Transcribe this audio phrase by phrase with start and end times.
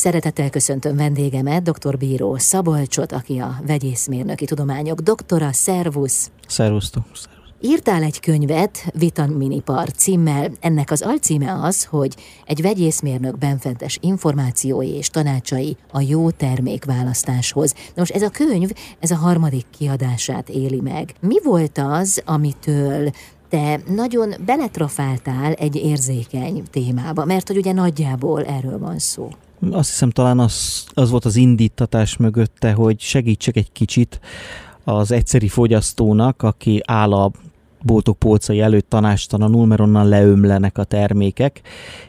[0.00, 1.98] Szeretettel köszöntöm vendégemet, dr.
[1.98, 5.52] Bíró Szabolcsot, aki a vegyészmérnöki tudományok doktora.
[5.52, 6.30] Szervusz!
[6.46, 7.02] Szervusztok!
[7.60, 10.50] Írtál egy könyvet vitaminipar címmel.
[10.60, 12.14] Ennek az alcíme az, hogy
[12.46, 17.72] egy vegyészmérnök benfentes információi és tanácsai a jó termékválasztáshoz.
[17.72, 18.70] Na most ez a könyv,
[19.00, 21.14] ez a harmadik kiadását éli meg.
[21.20, 23.10] Mi volt az, amitől
[23.48, 29.28] te nagyon beletrafáltál egy érzékeny témába, mert hogy ugye nagyjából erről van szó.
[29.70, 34.20] Azt hiszem talán az, az volt az indítatás mögötte, hogy segítsek egy kicsit
[34.84, 37.30] az egyszeri fogyasztónak, aki áll a
[37.82, 41.60] boltok polcai előtt tanástalanul, mert onnan leömlenek a termékek,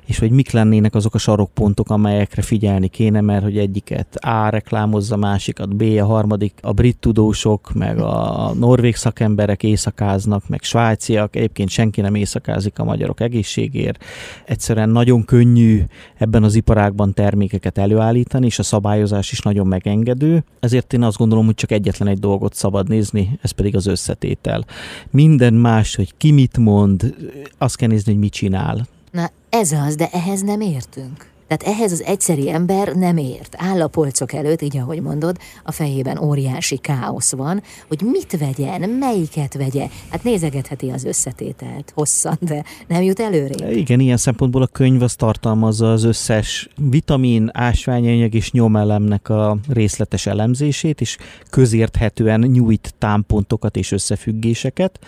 [0.05, 5.15] és hogy mik lennének azok a sarokpontok, amelyekre figyelni kéne, mert hogy egyiket A reklámozza,
[5.15, 11.69] másikat B, a harmadik a brit tudósok, meg a norvég szakemberek éjszakáznak, meg svájciak, egyébként
[11.69, 14.03] senki nem éjszakázik a magyarok egészségért.
[14.45, 15.81] Egyszerűen nagyon könnyű
[16.17, 21.45] ebben az iparágban termékeket előállítani, és a szabályozás is nagyon megengedő, ezért én azt gondolom,
[21.45, 24.65] hogy csak egyetlen egy dolgot szabad nézni, ez pedig az összetétel.
[25.09, 27.15] Minden más, hogy ki mit mond,
[27.57, 28.87] azt kell nézni, hogy mit csinál.
[29.11, 31.30] Na ez az, de ehhez nem értünk.
[31.51, 33.55] Tehát ehhez az egyszeri ember nem ért.
[33.57, 38.89] Áll a polcok előtt, így ahogy mondod, a fejében óriási káosz van, hogy mit vegyen,
[38.89, 39.87] melyiket vegye.
[40.09, 43.71] Hát nézegetheti az összetételt hosszan, de nem jut előre.
[43.71, 50.25] Igen, ilyen szempontból a könyv az tartalmazza az összes vitamin, ásványanyag és nyomelemnek a részletes
[50.25, 51.17] elemzését, és
[51.49, 54.99] közérthetően nyújt támpontokat és összefüggéseket,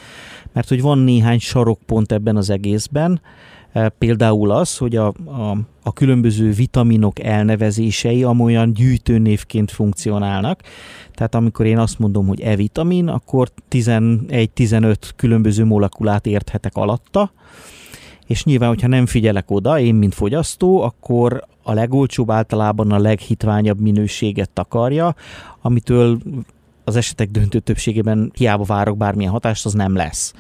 [0.54, 3.22] mert hogy van néhány sarokpont ebben az egészben,
[3.98, 10.62] például az, hogy a, a, a különböző vitaminok elnevezései amolyan gyűjtőnévként funkcionálnak.
[11.14, 17.32] Tehát amikor én azt mondom, hogy E-vitamin, akkor 11-15 különböző molekulát érthetek alatta,
[18.28, 23.80] és nyilván, hogyha nem figyelek oda, én mint fogyasztó, akkor a legolcsóbb általában a leghitványabb
[23.80, 25.16] minőséget takarja,
[25.62, 26.20] amitől
[26.84, 30.34] az esetek döntő többségében hiába várok bármilyen hatást, az nem lesz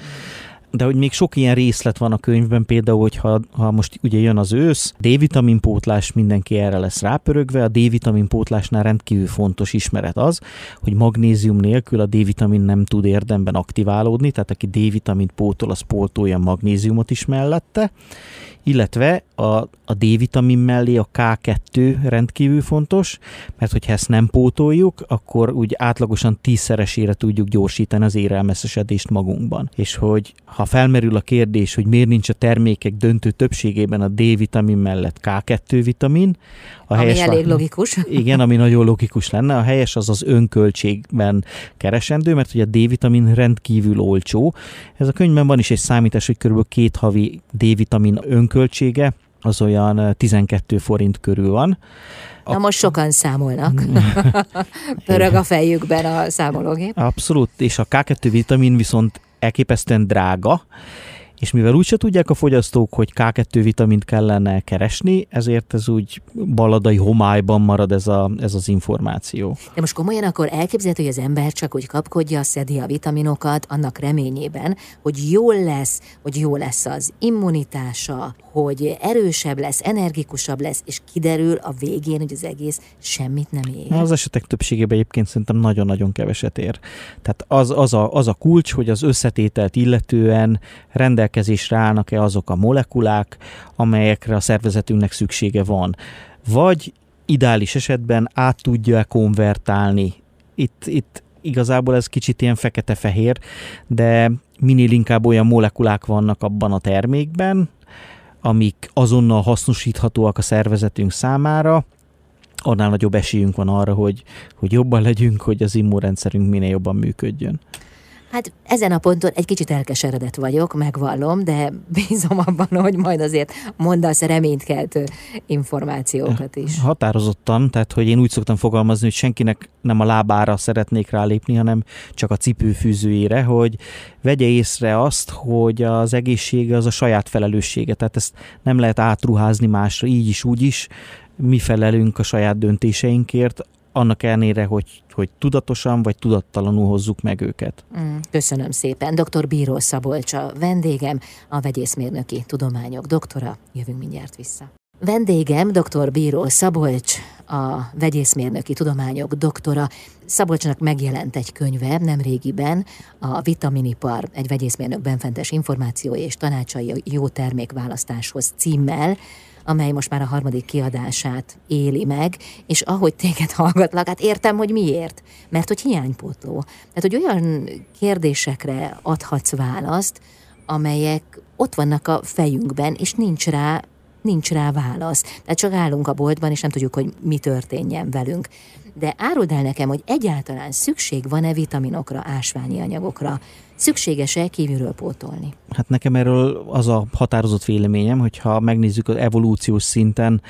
[0.75, 3.15] de hogy még sok ilyen részlet van a könyvben, például, hogy
[3.51, 8.83] ha, most ugye jön az ősz, D-vitamin pótlás, mindenki erre lesz rápörögve, a D-vitamin pótlásnál
[8.83, 10.39] rendkívül fontos ismeret az,
[10.81, 16.37] hogy magnézium nélkül a D-vitamin nem tud érdemben aktiválódni, tehát aki D-vitamint pótol, az pótolja
[16.37, 17.91] magnéziumot is mellette,
[18.63, 19.43] illetve a,
[19.85, 23.19] a D-vitamin mellé a K2 rendkívül fontos,
[23.57, 29.69] mert hogyha ezt nem pótoljuk, akkor úgy átlagosan tízszeresére tudjuk gyorsítani az érelmeszesedést magunkban.
[29.75, 34.77] És hogy ha felmerül a kérdés, hogy miért nincs a termékek döntő többségében a D-vitamin
[34.77, 36.37] mellett K2 vitamin,
[36.85, 37.97] a ami helyes elég logikus.
[38.09, 39.57] Igen, ami nagyon logikus lenne.
[39.57, 41.45] A helyes az az önköltségben
[41.77, 44.53] keresendő, mert ugye a D-vitamin rendkívül olcsó.
[44.97, 46.67] Ez a könyvben van is egy számítás, hogy kb.
[46.67, 49.13] két havi D-vitamin önköltsége,
[49.45, 51.77] az olyan 12 forint körül van.
[52.45, 53.83] Na most sokan számolnak.
[55.05, 56.97] Pörög a fejükben a számológép.
[56.97, 60.61] Abszolút, és a K2 vitamin viszont elképesztően drága,
[61.39, 66.21] és mivel úgyse tudják a fogyasztók, hogy K2 vitamint kellene keresni, ezért ez úgy
[66.55, 69.57] baladai homályban marad ez, a, ez az információ.
[69.73, 73.97] De most komolyan akkor elképzelhető, hogy az ember csak úgy kapkodja, szedi a vitaminokat annak
[73.97, 81.01] reményében, hogy jól lesz, hogy jó lesz az immunitása, hogy erősebb lesz, energikusabb lesz, és
[81.13, 83.93] kiderül a végén, hogy az egész semmit nem ér.
[83.93, 86.79] Az esetek többségében egyébként szerintem nagyon-nagyon keveset ér.
[87.21, 90.59] Tehát az, az, a, az a kulcs, hogy az összetételt illetően
[90.91, 93.37] rendelkezésre állnak-e azok a molekulák,
[93.75, 95.95] amelyekre a szervezetünknek szüksége van.
[96.47, 96.93] Vagy
[97.25, 100.13] ideális esetben át tudja-e konvertálni.
[100.55, 103.39] Itt, itt igazából ez kicsit ilyen fekete-fehér,
[103.87, 107.69] de minél inkább olyan molekulák vannak abban a termékben,
[108.45, 111.85] amik azonnal hasznosíthatóak a szervezetünk számára,
[112.55, 114.23] annál nagyobb esélyünk van arra, hogy,
[114.55, 117.59] hogy jobban legyünk, hogy az immunrendszerünk minél jobban működjön.
[118.33, 121.73] Hát ezen a ponton egy kicsit elkeseredett vagyok, megvallom, de
[122.07, 125.03] bízom abban, hogy majd azért mondasz reménykeltő
[125.45, 126.79] információkat is.
[126.79, 131.83] Határozottan, tehát hogy én úgy szoktam fogalmazni, hogy senkinek nem a lábára szeretnék rálépni, hanem
[132.11, 133.75] csak a cipőfűzőjére, hogy
[134.21, 138.33] vegye észre azt, hogy az egészsége az a saját felelőssége, tehát ezt
[138.63, 140.87] nem lehet átruházni másra, így is, úgy is,
[141.35, 143.61] mi felelünk a saját döntéseinkért,
[143.93, 147.85] annak ellenére, hogy, hogy tudatosan vagy tudattalanul hozzuk meg őket.
[147.99, 149.15] Mm, köszönöm szépen.
[149.15, 149.47] Dr.
[149.47, 151.19] Bíró Szabolcsa, vendégem,
[151.49, 153.57] a vegyészmérnöki tudományok doktora.
[153.73, 154.71] Jövünk mindjárt vissza.
[154.99, 156.11] Vendégem dr.
[156.11, 157.13] Bíró Szabolcs,
[157.47, 159.87] a vegyészmérnöki tudományok doktora.
[160.25, 162.85] Szabolcsnak megjelent egy könyve nem régiben,
[163.19, 169.17] a Vitaminipar, egy vegyészmérnök benfentes információ és tanácsai jó termékválasztáshoz címmel,
[169.65, 172.37] amely most már a harmadik kiadását éli meg,
[172.67, 175.23] és ahogy téged hallgatlak, hát értem, hogy miért.
[175.49, 176.63] Mert hogy hiánypótló.
[176.93, 177.69] Tehát, hogy olyan
[177.99, 180.21] kérdésekre adhatsz választ,
[180.65, 183.81] amelyek ott vannak a fejünkben, és nincs rá
[184.21, 185.21] nincs rá válasz.
[185.21, 188.47] Tehát csak állunk a boltban, és nem tudjuk, hogy mi történjen velünk.
[188.93, 193.39] De áruld el nekem, hogy egyáltalán szükség van-e vitaminokra, ásványi anyagokra?
[193.75, 195.53] Szükséges-e kívülről pótolni?
[195.69, 200.41] Hát nekem erről az a határozott véleményem, hogyha megnézzük az evolúciós szinten,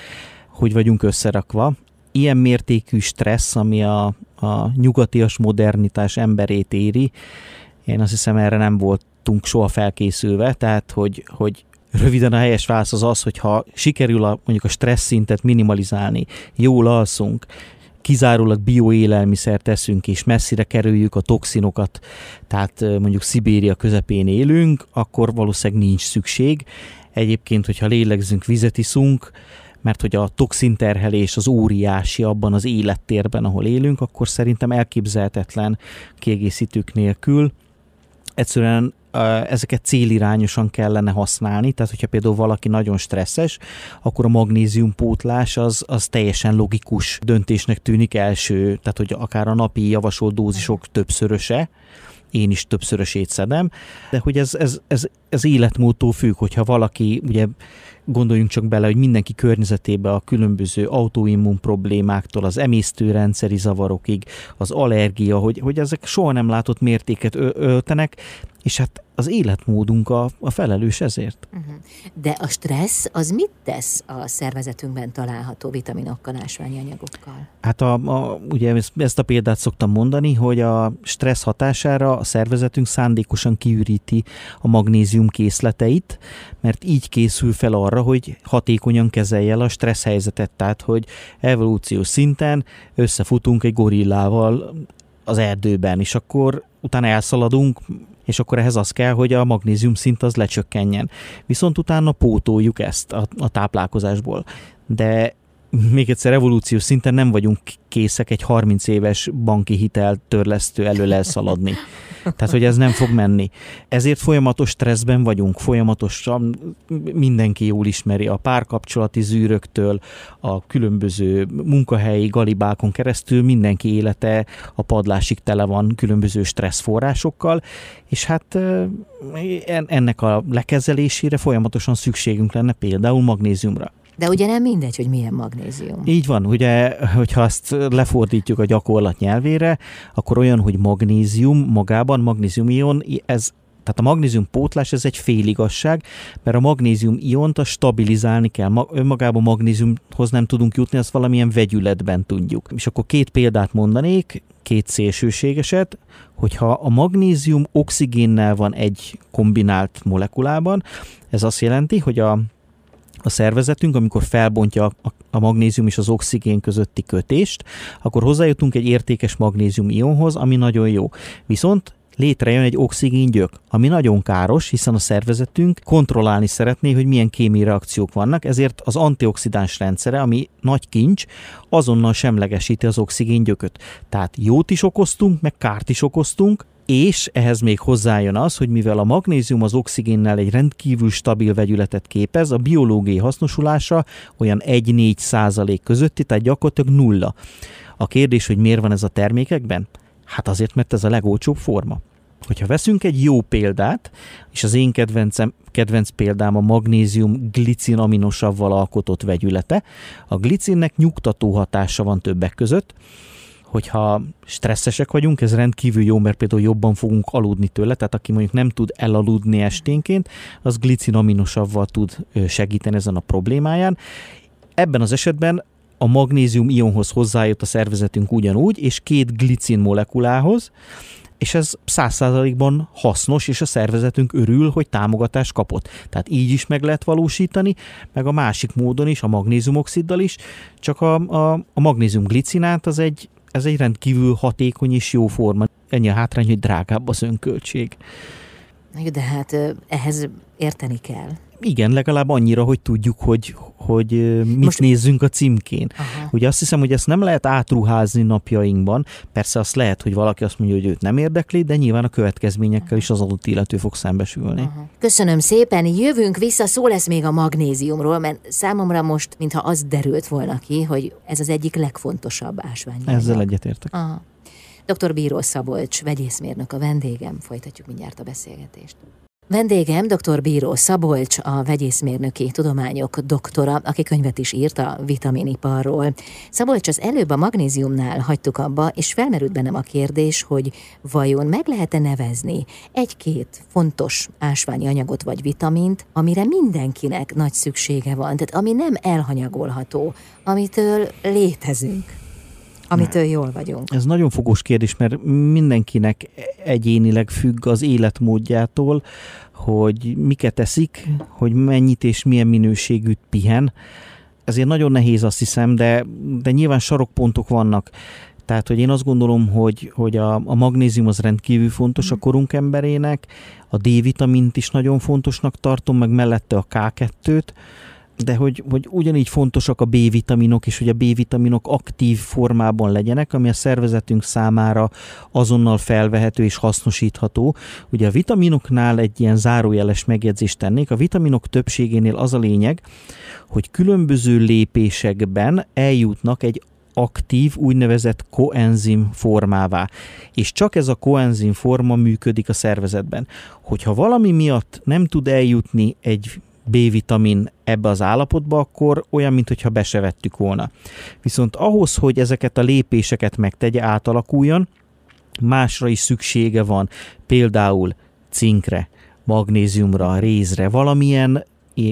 [0.48, 1.74] hogy vagyunk összerakva,
[2.12, 4.06] ilyen mértékű stressz, ami a,
[4.36, 7.12] a nyugatias modernitás emberét éri,
[7.86, 12.94] én azt hiszem erre nem voltunk soha felkészülve, tehát hogy, hogy Röviden a helyes válasz
[12.94, 16.26] az az, hogy ha sikerül a, mondjuk a stressz szintet minimalizálni,
[16.56, 17.46] jól alszunk,
[18.04, 22.00] kizárólag bioélelmiszert teszünk, és messzire kerüljük a toxinokat,
[22.48, 26.66] tehát mondjuk Szibéria közepén élünk, akkor valószínűleg nincs szükség.
[27.12, 29.32] Egyébként, hogyha lélegzünk, vizet iszunk,
[29.82, 35.78] mert hogy a toxinterhelés az óriási abban az élettérben, ahol élünk, akkor szerintem elképzelhetetlen
[36.20, 37.52] kiegészítők nélkül.
[38.36, 38.94] Egyszerűen
[39.48, 43.58] ezeket célirányosan kellene használni, tehát hogyha például valaki nagyon stresszes,
[44.02, 49.90] akkor a magnéziumpótlás az, az teljesen logikus döntésnek tűnik első, tehát hogy akár a napi
[49.90, 51.70] javasolt dózisok többszöröse,
[52.34, 53.70] én is többszörösét szedem,
[54.12, 57.48] de hogy ez, ez, ez, ez életmódtól függ, hogyha valaki, ugye
[58.06, 64.24] gondoljunk csak bele, hogy mindenki környezetébe a különböző autoimmun problémáktól, az emésztőrendszeri zavarokig,
[64.58, 68.16] az allergia, hogy, hogy ezek soha nem látott mértéket öltenek,
[68.64, 71.48] és hát az életmódunk a, a felelős ezért.
[71.54, 71.74] Uh-huh.
[72.22, 77.48] De a stressz az mit tesz a szervezetünkben található vitaminokkal, ásványi anyagokkal?
[77.62, 82.88] Hát a, a, ugye ezt a példát szoktam mondani, hogy a stressz hatására a szervezetünk
[82.88, 84.24] szándékosan kiüríti
[84.62, 86.20] a magnézium készleteit,
[86.62, 91.06] mert így készül fel arra, hogy hatékonyan kezelje a stressz helyzetet, tehát hogy
[91.40, 94.76] evolúciós szinten összefutunk egy gorillával
[95.24, 97.80] az erdőben, és akkor utána elszaladunk,
[98.26, 101.10] és akkor ehhez az kell, hogy a magnézium szint az lecsökkenjen.
[101.46, 104.46] Viszont utána pótoljuk ezt a, a táplálkozásból.
[104.86, 105.36] De
[105.92, 111.74] még egyszer evolúciós szinten nem vagyunk készek egy 30 éves banki hitel törlesztő elől elszaladni.
[112.24, 113.50] Tehát, hogy ez nem fog menni.
[113.88, 116.56] Ezért folyamatos stresszben vagyunk, folyamatosan
[117.14, 120.00] mindenki jól ismeri a párkapcsolati zűröktől,
[120.40, 127.62] a különböző munkahelyi galibákon keresztül mindenki élete a padlásig tele van különböző stresszforrásokkal,
[128.10, 128.58] és hát
[129.88, 133.92] ennek a lekezelésére folyamatosan szükségünk lenne például magnéziumra.
[134.16, 136.02] De ugye nem mindegy, hogy milyen magnézium.
[136.06, 139.78] Így van, ugye, hogyha azt lefordítjuk a gyakorlat nyelvére,
[140.14, 143.52] akkor olyan, hogy magnézium magában, magnéziumion, ez
[143.84, 146.04] tehát a magnézium pótlás ez egy féligasság,
[146.44, 148.70] mert a magnézium iont a stabilizálni kell.
[148.70, 152.70] Ma, önmagában magnéziumhoz nem tudunk jutni, azt valamilyen vegyületben tudjuk.
[152.76, 155.98] És akkor két példát mondanék, két szélsőségeset,
[156.36, 160.84] hogyha a magnézium oxigénnel van egy kombinált molekulában,
[161.30, 162.40] ez azt jelenti, hogy a
[163.18, 164.92] a szervezetünk, amikor felbontja
[165.32, 167.64] a, magnézium és az oxigén közötti kötést,
[168.02, 171.10] akkor hozzájutunk egy értékes magnézium ionhoz, ami nagyon jó.
[171.46, 177.64] Viszont létrejön egy oxigéngyök, ami nagyon káros, hiszen a szervezetünk kontrollálni szeretné, hogy milyen kémiai
[177.64, 181.26] reakciók vannak, ezért az antioxidáns rendszere, ami nagy kincs,
[181.70, 183.80] azonnal semlegesíti az oxigéngyököt.
[184.10, 189.00] Tehát jót is okoztunk, meg kárt is okoztunk, és ehhez még hozzájön az, hogy mivel
[189.00, 194.06] a magnézium az oxigénnel egy rendkívül stabil vegyületet képez, a biológiai hasznosulása
[194.38, 197.34] olyan 1-4 százalék közötti, tehát gyakorlatilag nulla.
[197.98, 199.88] A kérdés, hogy miért van ez a termékekben?
[200.26, 202.00] Hát azért, mert ez a legolcsóbb forma.
[202.46, 204.12] Hogyha veszünk egy jó példát,
[204.52, 209.84] és az én kedvencem, kedvenc példám a magnézium glicin aminosavval alkotott vegyülete,
[210.28, 212.94] a glicinnek nyugtató hatása van többek között,
[213.74, 218.54] hogyha stresszesek vagyunk, ez rendkívül jó, mert például jobban fogunk aludni tőle, tehát aki mondjuk
[218.54, 220.30] nem tud elaludni esténként,
[220.62, 223.98] az glicinaminosavval tud segíteni ezen a problémáján.
[224.74, 225.64] Ebben az esetben
[225.98, 230.72] a magnézium ionhoz hozzájött a szervezetünk ugyanúgy, és két glicin molekulához,
[231.38, 235.90] és ez száz százalékban hasznos, és a szervezetünk örül, hogy támogatást kapott.
[236.10, 237.76] Tehát így is meg lehet valósítani,
[238.14, 240.38] meg a másik módon is, a magnéziumoxiddal is,
[240.80, 245.66] csak a, a, a magnézium glicinát az egy ez egy rendkívül hatékony és jó forma.
[245.90, 247.98] Ennyi a hátrány, hogy drágább az önköltség.
[249.12, 249.56] De hát
[249.88, 251.30] ehhez érteni kell.
[251.66, 254.12] Igen, legalább annyira, hogy tudjuk, hogy, hogy
[254.46, 254.80] mit Most...
[254.80, 255.88] nézzünk a címkén.
[255.98, 256.30] Aha.
[256.32, 259.06] Ugye azt hiszem, hogy ezt nem lehet átruházni napjainkban.
[259.32, 262.98] Persze azt lehet, hogy valaki azt mondja, hogy őt nem érdekli, de nyilván a következményekkel
[262.98, 264.62] is az adott illető fog szembesülni.
[264.62, 264.88] Aha.
[265.00, 270.28] Köszönöm szépen, jövünk vissza, szó lesz még a magnéziumról, mert számomra most, mintha az derült
[270.28, 273.02] volna ki, hogy ez az egyik legfontosabb ásvány.
[273.06, 273.94] Ezzel egyetértek.
[273.94, 274.22] Aha.
[274.86, 275.14] Dr.
[275.14, 278.96] Bíró Szabolcs, vegyészmérnök a vendégem, folytatjuk mindjárt a beszélgetést.
[279.48, 280.42] Vendégem dr.
[280.42, 286.14] Bíró Szabolcs, a vegyészmérnöki tudományok doktora, aki könyvet is írt a vitaminiparról.
[286.50, 290.72] Szabolcs, az előbb a magnéziumnál hagytuk abba, és felmerült bennem a kérdés, hogy
[291.12, 298.36] vajon meg lehet-e nevezni egy-két fontos ásványi anyagot vagy vitamint, amire mindenkinek nagy szüksége van,
[298.38, 302.06] tehát ami nem elhanyagolható, amitől létezünk
[302.88, 303.90] amitől jól vagyunk?
[303.94, 306.30] Ez nagyon fogós kérdés, mert mindenkinek
[306.64, 309.04] egyénileg függ az életmódjától,
[309.52, 313.74] hogy miket eszik, hogy mennyit és milyen minőségűt pihen.
[314.44, 316.06] Ezért nagyon nehéz azt hiszem, de,
[316.42, 317.90] de nyilván sarokpontok vannak.
[318.46, 322.54] Tehát, hogy én azt gondolom, hogy, hogy a, a magnézium az rendkívül fontos a korunk
[322.54, 323.28] emberének,
[323.70, 327.48] a D-vitamint is nagyon fontosnak tartom, meg mellette a K2-t,
[328.24, 333.50] de hogy, hogy ugyanígy fontosak a B-vitaminok, és hogy a B-vitaminok aktív formában legyenek, ami
[333.50, 334.90] a szervezetünk számára
[335.32, 337.56] azonnal felvehető és hasznosítható.
[337.90, 342.82] Ugye a vitaminoknál egy ilyen zárójeles megjegyzést tennék, a vitaminok többségénél az a lényeg,
[343.48, 346.62] hogy különböző lépésekben eljutnak egy
[346.94, 349.90] aktív, úgynevezett koenzim formává.
[350.34, 353.28] És csak ez a koenzim forma működik a szervezetben.
[353.62, 359.84] Hogyha valami miatt nem tud eljutni egy B-vitamin ebbe az állapotba, akkor olyan, mintha be
[359.84, 360.72] se vettük volna.
[361.22, 364.68] Viszont ahhoz, hogy ezeket a lépéseket megtegye, átalakuljon,
[365.42, 366.90] másra is szüksége van,
[367.26, 367.96] például
[368.30, 368.90] cinkre,
[369.24, 371.46] magnéziumra, rézre, valamilyen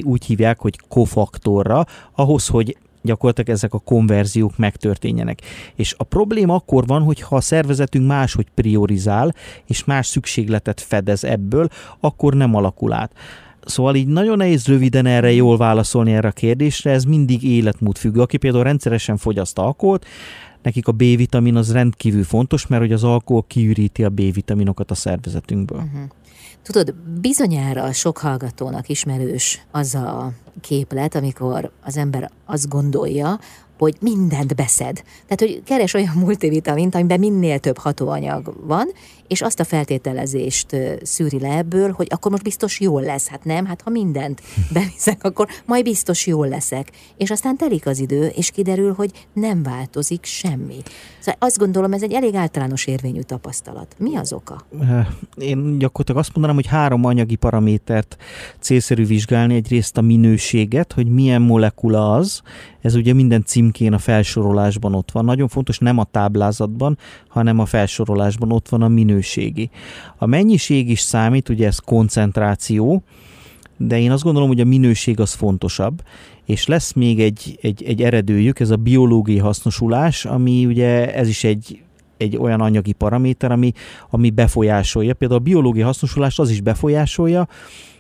[0.03, 1.85] úgy hívják, hogy kofaktorra,
[2.15, 5.41] ahhoz, hogy gyakorlatilag ezek a konverziók megtörténjenek.
[5.75, 9.33] És a probléma akkor van, hogy ha a szervezetünk máshogy priorizál,
[9.65, 11.67] és más szükségletet fedez ebből,
[11.99, 13.13] akkor nem alakul át.
[13.65, 18.21] Szóval így nagyon nehéz röviden erre jól válaszolni erre a kérdésre, ez mindig életmód függő.
[18.21, 20.05] Aki például rendszeresen fogyaszt alkoholt,
[20.61, 25.77] nekik a B-vitamin az rendkívül fontos, mert hogy az alkohol kiüríti a B-vitaminokat a szervezetünkből.
[25.77, 26.01] Uh-huh.
[26.63, 33.39] Tudod, bizonyára sok hallgatónak ismerős az a képlet, amikor az ember azt gondolja,
[33.77, 35.03] hogy mindent beszed.
[35.27, 38.87] Tehát, hogy keres olyan multivitamint, amiben minél több hatóanyag van,
[39.31, 43.27] és azt a feltételezést szűri le ebből, hogy akkor most biztos jól lesz.
[43.27, 44.41] Hát nem, hát ha mindent
[44.73, 46.91] beviszek, akkor majd biztos jól leszek.
[47.17, 50.77] És aztán telik az idő, és kiderül, hogy nem változik semmi.
[51.19, 53.95] Szóval azt gondolom, ez egy elég általános érvényű tapasztalat.
[53.97, 54.65] Mi az oka?
[55.37, 58.17] Én gyakorlatilag azt mondanám, hogy három anyagi paramétert
[58.59, 59.55] célszerű vizsgálni.
[59.55, 62.41] Egyrészt a minőséget, hogy milyen molekula az,
[62.81, 65.25] ez ugye minden címkén a felsorolásban ott van.
[65.25, 66.97] Nagyon fontos nem a táblázatban,
[67.27, 68.87] hanem a felsorolásban ott van a
[69.21, 69.69] minőségi.
[70.17, 73.03] A mennyiség is számít, ugye ez koncentráció,
[73.77, 76.01] de én azt gondolom, hogy a minőség az fontosabb,
[76.45, 81.43] és lesz még egy, egy, egy eredőjük, ez a biológiai hasznosulás, ami ugye ez is
[81.43, 81.81] egy,
[82.17, 83.71] egy olyan anyagi paraméter, ami,
[84.09, 85.13] ami befolyásolja.
[85.13, 87.47] Például a biológiai hasznosulást az is befolyásolja,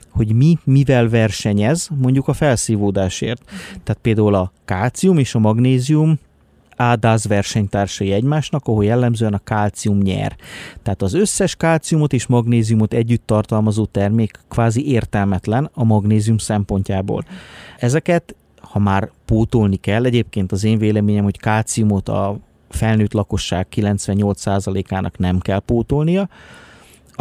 [0.09, 3.41] hogy mi mivel versenyez mondjuk a felszívódásért.
[3.83, 6.19] Tehát például a kálcium és a magnézium
[6.81, 10.35] ádáz versenytársai egymásnak, ahol jellemzően a kálcium nyer.
[10.83, 17.23] Tehát az összes kálciumot és magnéziumot együtt tartalmazó termék kvázi értelmetlen a magnézium szempontjából.
[17.79, 22.37] Ezeket, ha már pótolni kell, egyébként az én véleményem, hogy kálciumot a
[22.69, 26.29] felnőtt lakosság 98%-ának nem kell pótolnia,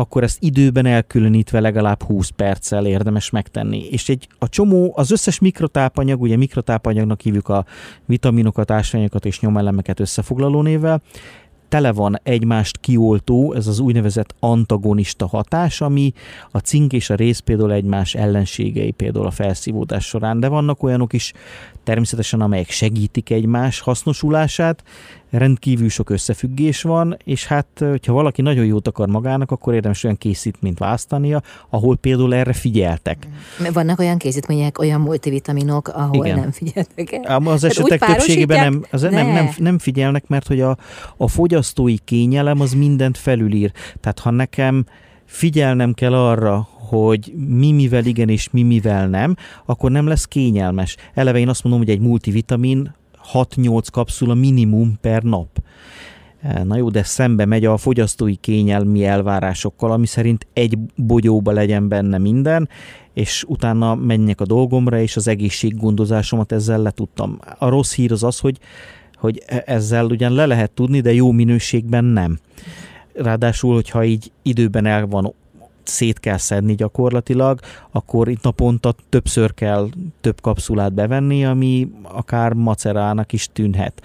[0.00, 3.84] akkor ezt időben elkülönítve legalább 20 perccel érdemes megtenni.
[3.90, 7.64] És egy, a csomó, az összes mikrotápanyag, ugye mikrotápanyagnak hívjuk a
[8.04, 11.02] vitaminokat, ásványokat és nyomelemeket összefoglaló névvel,
[11.70, 16.12] tele van egymást kioltó, ez az úgynevezett antagonista hatás, ami
[16.50, 21.12] a cink és a rész például egymás ellenségei például a felszívódás során, de vannak olyanok
[21.12, 21.32] is
[21.90, 24.82] természetesen, amelyek segítik egymás hasznosulását,
[25.30, 30.16] rendkívül sok összefüggés van, és hát, hogyha valaki nagyon jót akar magának, akkor érdemes olyan
[30.16, 33.28] készítményt választania, ahol például erre figyeltek.
[33.72, 36.38] Vannak olyan készítmények, olyan multivitaminok, ahol Igen.
[36.38, 37.42] nem figyeltek el.
[37.44, 40.76] Az esetek többségében nem, az nem, nem, nem figyelnek, mert hogy a,
[41.16, 43.72] a fogyasztói kényelem az mindent felülír.
[44.00, 44.84] Tehát ha nekem
[45.24, 50.96] figyelnem kell arra, hogy mi mivel igen és mi mivel nem, akkor nem lesz kényelmes.
[51.14, 52.94] Eleve én azt mondom, hogy egy multivitamin
[53.32, 55.48] 6-8 kapszula minimum per nap.
[56.64, 62.18] Na jó, de szembe megy a fogyasztói kényelmi elvárásokkal, ami szerint egy bogyóba legyen benne
[62.18, 62.68] minden,
[63.14, 67.38] és utána menjek a dolgomra, és az egészséggondozásomat ezzel letudtam.
[67.58, 68.58] A rossz hír az az, hogy,
[69.14, 72.38] hogy e- ezzel ugyan le lehet tudni, de jó minőségben nem.
[73.12, 75.34] Ráadásul, hogyha így időben el van
[75.90, 79.88] szét kell szedni gyakorlatilag, akkor itt naponta többször kell
[80.20, 84.02] több kapszulát bevenni, ami akár macerának is tűnhet.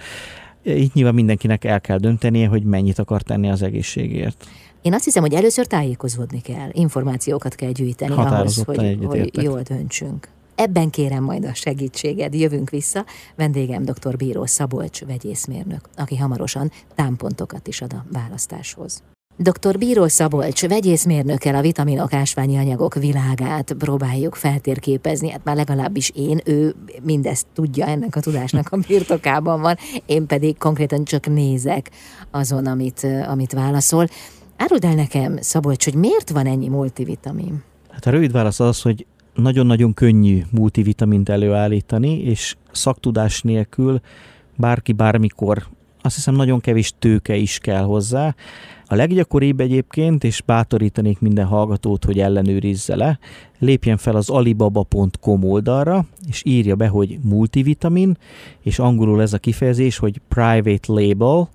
[0.62, 4.46] Itt nyilván mindenkinek el kell döntenie, hogy mennyit akar tenni az egészségért.
[4.82, 10.28] Én azt hiszem, hogy először tájékozódni kell, információkat kell gyűjteni ahhoz, hogy, hogy jól döntsünk.
[10.54, 12.34] Ebben kérem majd a segítséged.
[12.34, 13.04] Jövünk vissza.
[13.34, 14.16] Vendégem dr.
[14.16, 19.02] Bíró Szabolcs vegyészmérnök, aki hamarosan támpontokat is ad a választáshoz.
[19.38, 19.78] Dr.
[19.78, 25.30] Bíró Szabolcs vegyészmérnökkel a vitaminok ásványi anyagok világát próbáljuk feltérképezni.
[25.30, 29.76] Hát már legalábbis én, ő mindezt tudja, ennek a tudásnak a birtokában van,
[30.06, 31.90] én pedig konkrétan csak nézek
[32.30, 34.06] azon, amit, amit válaszol.
[34.56, 37.62] Áruld el nekem, Szabolcs, hogy miért van ennyi multivitamin?
[37.90, 44.00] Hát a rövid válasz az, hogy nagyon-nagyon könnyű multivitamint előállítani, és szaktudás nélkül
[44.56, 45.66] bárki bármikor,
[46.06, 48.34] azt hiszem nagyon kevés tőke is kell hozzá.
[48.86, 53.18] A leggyakoribb egyébként, és bátorítanék minden hallgatót, hogy ellenőrizze le,
[53.58, 58.16] lépjen fel az alibaba.com oldalra, és írja be, hogy multivitamin,
[58.62, 61.48] és angolul ez a kifejezés, hogy private label.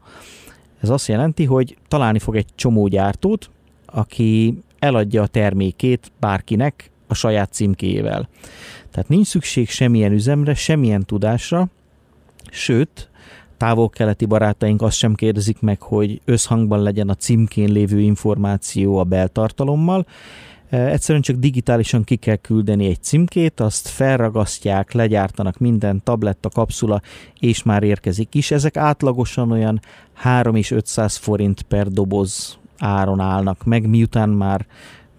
[0.80, 3.50] Ez azt jelenti, hogy találni fog egy csomó gyártót,
[3.86, 8.30] aki eladja a termékét bárkinek a saját címkéjével.
[8.92, 11.68] Tehát nincs szükség semmilyen üzemre, semmilyen tudásra,
[12.52, 13.11] sőt,
[13.62, 20.06] távol-keleti barátaink azt sem kérdezik meg, hogy összhangban legyen a címkén lévő információ a beltartalommal,
[20.70, 27.02] e, Egyszerűen csak digitálisan ki kell küldeni egy címkét, azt felragasztják, legyártanak minden tabletta, kapszula,
[27.40, 28.52] és már érkezik is.
[28.52, 29.82] Ezek átlagosan olyan
[30.14, 34.66] 3 és 500 forint per doboz áron állnak meg, miután már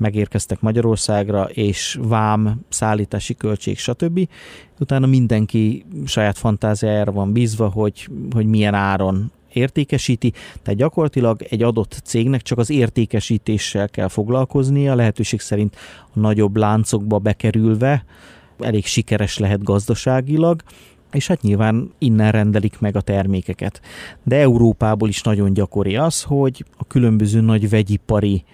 [0.03, 4.29] megérkeztek Magyarországra, és vám, szállítási költség, stb.
[4.79, 10.33] Utána mindenki saját fantáziájára van bízva, hogy, hogy milyen áron értékesíti,
[10.63, 15.77] tehát gyakorlatilag egy adott cégnek csak az értékesítéssel kell foglalkoznia, lehetőség szerint
[16.15, 18.05] a nagyobb láncokba bekerülve,
[18.59, 20.63] elég sikeres lehet gazdaságilag,
[21.13, 23.81] és hát nyilván innen rendelik meg a termékeket.
[24.23, 28.45] De Európából is nagyon gyakori az, hogy a különböző nagy vegyipari